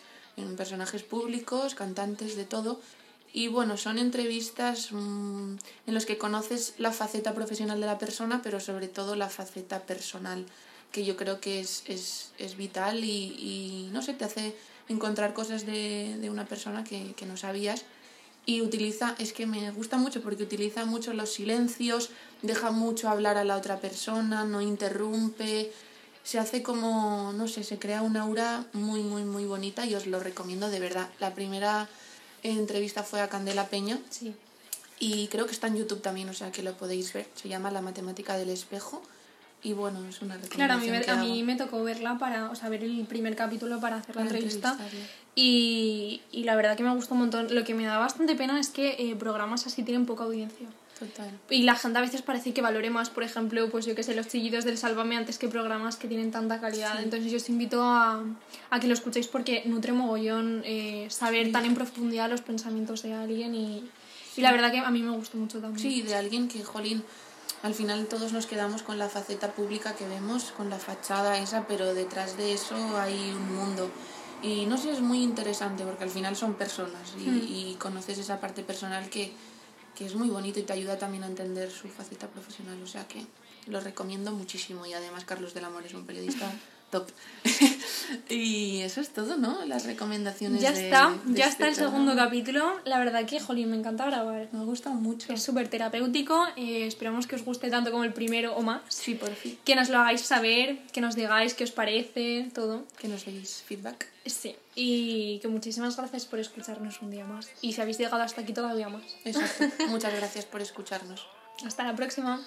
personajes 0.58 1.04
públicos, 1.04 1.76
cantantes, 1.76 2.36
de 2.36 2.46
todo. 2.46 2.80
Y 3.34 3.48
bueno, 3.48 3.78
son 3.78 3.98
entrevistas 3.98 4.92
mm, 4.92 5.56
en 5.88 5.94
los 5.94 6.06
que 6.06 6.20
conoces 6.20 6.76
la 6.78 6.92
faceta 6.92 7.34
profesional 7.34 7.82
de 7.82 7.88
la 7.88 7.98
persona, 7.98 8.42
pero 8.44 8.60
sobre 8.60 8.88
todo 8.88 9.16
la 9.16 9.30
faceta 9.30 9.82
personal, 9.82 10.46
que 10.92 11.04
yo 11.04 11.18
creo 11.18 11.40
que 11.40 11.60
es, 11.60 11.84
es, 11.88 12.32
es 12.38 12.56
vital 12.56 13.04
y, 13.04 13.10
y, 13.10 13.90
no 13.92 14.04
sé, 14.04 14.14
te 14.14 14.26
hace 14.26 14.56
encontrar 14.88 15.34
cosas 15.34 15.66
de, 15.66 16.16
de 16.20 16.30
una 16.30 16.46
persona 16.46 16.84
que, 16.84 17.14
que 17.14 17.26
no 17.26 17.38
sabías 17.38 17.86
y 18.46 18.62
utiliza, 18.62 19.16
es 19.20 19.32
que 19.34 19.46
me 19.46 19.72
gusta 19.72 19.98
mucho 19.98 20.22
porque 20.22 20.44
utiliza 20.44 20.86
mucho 20.86 21.14
los 21.14 21.32
silencios, 21.32 22.10
deja 22.42 22.72
mucho 22.72 23.10
hablar 23.10 23.38
a 23.38 23.44
la 23.46 23.56
otra 23.56 23.80
persona, 23.80 24.44
no 24.44 24.62
interrumpe, 24.62 25.72
se 26.24 26.40
hace 26.40 26.62
como, 26.62 27.32
no 27.34 27.48
sé, 27.48 27.64
se 27.64 27.80
crea 27.80 28.02
una 28.02 28.24
aura 28.24 28.66
muy, 28.74 29.02
muy, 29.02 29.24
muy 29.24 29.46
bonita 29.46 29.86
y 29.86 29.96
os 29.96 30.08
lo 30.08 30.20
recomiendo 30.20 30.70
de 30.70 30.80
verdad. 30.80 31.10
La 31.20 31.34
primera 31.34 31.88
entrevista 32.44 33.04
fue 33.04 33.22
a 33.22 33.30
Candela 33.30 33.68
Peña 33.68 33.98
Sí. 34.10 34.34
y 35.00 35.28
creo 35.28 35.46
que 35.46 35.54
está 35.54 35.68
en 35.68 35.78
YouTube 35.78 36.02
también, 36.02 36.28
o 36.30 36.34
sea 36.34 36.52
que 36.52 36.64
lo 36.64 36.74
podéis 36.76 37.14
ver, 37.14 37.28
se 37.36 37.48
llama 37.48 37.72
La 37.72 37.82
matemática 37.82 38.36
del 38.38 38.50
espejo 38.50 39.02
y 39.64 39.72
bueno, 39.72 40.06
es 40.10 40.22
una 40.22 40.38
Claro, 40.38 40.74
a 40.74 40.78
mí, 40.78 40.84
recomendación 40.88 41.20
me, 41.20 41.24
que 41.26 41.32
a 41.32 41.34
mí 41.36 41.44
me 41.44 41.56
tocó 41.56 41.82
verla 41.86 42.18
para, 42.18 42.50
o 42.52 42.56
sea, 42.56 42.68
ver 42.68 42.84
el 42.84 43.06
primer 43.06 43.38
capítulo 43.38 43.80
para 43.80 43.98
hacer 43.98 44.16
la 44.18 44.24
Para 44.26 44.36
entrevista. 44.36 44.78
Y, 45.36 46.22
y 46.32 46.44
la 46.44 46.56
verdad 46.56 46.78
que 46.78 46.84
me 46.84 46.94
gustó 46.94 47.14
un 47.16 47.22
montón. 47.22 47.54
Lo 47.54 47.64
que 47.64 47.74
me 47.74 47.86
da 47.86 47.98
bastante 47.98 48.36
pena 48.36 48.60
es 48.60 48.70
que 48.70 48.96
eh, 49.00 49.16
programas 49.16 49.66
así 49.66 49.84
tienen 49.84 50.06
poca 50.06 50.24
audiencia. 50.26 50.68
Total. 51.00 51.32
Y 51.50 51.64
la 51.64 51.74
gente 51.76 51.98
a 51.98 52.02
veces 52.02 52.22
parece 52.22 52.54
que 52.54 52.62
valore 52.62 52.92
más, 52.92 53.10
por 53.10 53.24
ejemplo, 53.24 53.68
pues 53.72 53.86
yo 53.86 53.96
que 53.96 54.04
sé, 54.04 54.14
los 54.14 54.28
chillidos 54.28 54.64
del 54.64 54.78
Sálvame 54.78 55.18
antes 55.18 55.40
que 55.40 55.48
programas 55.48 55.96
que 55.98 56.08
tienen 56.08 56.30
tanta 56.32 56.62
calidad. 56.62 56.98
Sí. 56.98 57.04
Entonces 57.04 57.32
yo 57.32 57.38
os 57.38 57.50
invito 57.50 57.82
a, 57.84 58.24
a 58.70 58.80
que 58.80 58.88
lo 58.88 58.94
escuchéis 58.94 59.28
porque 59.28 59.64
nutre 59.66 59.92
mogollón 59.92 60.62
eh, 60.66 61.08
saber 61.10 61.48
Sí. 61.48 61.52
tan 61.52 61.66
en 61.66 61.74
profundidad 61.74 62.30
los 62.30 62.42
pensamientos 62.42 63.02
de 63.02 63.14
alguien 63.14 63.56
y, 63.56 63.84
y 64.38 64.42
la 64.42 64.52
verdad 64.52 64.72
que 64.72 64.80
a 64.80 64.92
mí 64.92 65.02
me 65.02 65.12
gustó 65.12 65.38
mucho 65.38 65.60
también. 65.60 65.80
Sí, 65.82 66.04
de 66.04 66.14
alguien 66.16 66.48
que, 66.48 66.64
jolín, 66.64 67.04
al 67.64 67.74
final 67.74 68.06
todos 68.06 68.32
nos 68.32 68.46
quedamos 68.46 68.84
con 68.84 69.00
la 69.00 69.10
faceta 69.10 69.52
pública 69.52 69.96
que 69.96 70.08
vemos, 70.08 70.54
con 70.56 70.70
la 70.70 70.78
fachada 70.78 71.40
esa, 71.40 71.66
pero 71.68 71.94
detrás 71.96 72.38
de 72.38 72.54
eso 72.54 72.76
hay 73.00 73.32
un 73.32 73.56
mundo. 73.56 73.90
Y 74.44 74.66
no 74.66 74.78
sé, 74.78 74.92
es 74.92 75.00
muy 75.02 75.24
interesante 75.24 75.84
porque 75.86 76.04
al 76.04 76.10
final 76.10 76.36
son 76.36 76.56
personas 76.56 77.14
y, 77.18 77.30
Hmm. 77.30 77.42
y 77.48 77.76
conoces 77.80 78.18
esa 78.18 78.40
parte 78.42 78.62
personal 78.64 79.10
que, 79.10 79.32
que 79.96 80.06
es 80.06 80.16
muy 80.16 80.30
bonito 80.30 80.60
y 80.60 80.64
te 80.64 80.74
ayuda 80.74 80.98
también 80.98 81.24
a 81.24 81.28
entender 81.28 81.72
su 81.72 81.88
faceta 81.88 82.28
profesional. 82.28 82.82
O 82.84 82.88
sea 82.88 83.08
que 83.08 83.26
lo 83.68 83.80
recomiendo 83.80 84.32
muchísimo 84.34 84.86
y 84.86 84.94
además 84.94 85.24
Carlos 85.24 85.54
del 85.54 85.64
Amor 85.66 85.86
es 85.86 85.94
un 85.94 86.06
periodista 86.06 86.52
top. 86.94 87.10
y 88.30 88.80
eso 88.82 89.02
es 89.02 89.10
todo, 89.10 89.38
¿no? 89.38 89.66
Las 89.66 89.86
recomendaciones. 89.86 90.62
Ya 90.62 90.72
de- 90.72 90.86
está, 90.86 91.10
de 91.26 91.38
ya 91.40 91.48
este 91.48 91.64
está 91.64 91.68
el 91.68 91.74
programa. 91.76 91.92
segundo 91.98 92.16
capítulo. 92.16 92.80
La 92.86 93.00
verdad 93.00 93.26
que, 93.26 93.40
jolín, 93.40 93.70
me 93.72 93.78
encanta 93.78 94.06
grabar. 94.06 94.48
Me 94.52 94.60
ha 94.60 94.64
gustado 94.64 94.96
mucho. 94.96 95.32
Es 95.34 95.42
súper 95.44 95.68
terapéutico. 95.68 96.48
eh, 96.56 96.86
esperamos 96.88 97.28
que 97.28 97.36
os 97.36 97.44
guste 97.44 97.70
tanto 97.70 97.92
como 97.92 98.04
el 98.04 98.14
primero 98.14 98.56
o 98.56 98.62
más. 98.62 98.82
Sí, 98.90 99.16
por 99.16 99.32
fin. 99.36 99.58
Que 99.66 99.76
nos 99.76 99.90
lo 99.90 100.00
hagáis 100.00 100.22
saber, 100.22 100.78
que 100.92 101.02
nos 101.02 101.16
digáis 101.16 101.54
qué 101.54 101.64
os 101.64 101.72
parece, 101.72 102.50
todo. 102.54 102.86
Que 103.00 103.08
nos 103.08 103.26
deis 103.26 103.64
feedback. 103.68 104.08
Sí. 104.26 104.56
Y 104.76 105.40
que 105.40 105.48
muchísimas 105.50 105.98
gracias 105.98 106.26
por 106.26 106.40
escucharnos 106.40 107.02
un 107.02 107.12
día 107.12 107.26
más. 107.26 107.50
Y 107.62 107.74
si 107.74 107.82
habéis 107.82 107.98
llegado 107.98 108.22
hasta 108.24 108.42
aquí 108.42 108.54
todavía 108.54 108.90
más. 108.90 109.04
Exacto. 109.26 109.66
Muchas 109.90 110.14
gracias 110.16 110.46
por 110.46 110.62
escucharnos. 110.62 111.26
Hasta 111.66 111.84
la 111.84 111.96
próxima. 111.96 112.42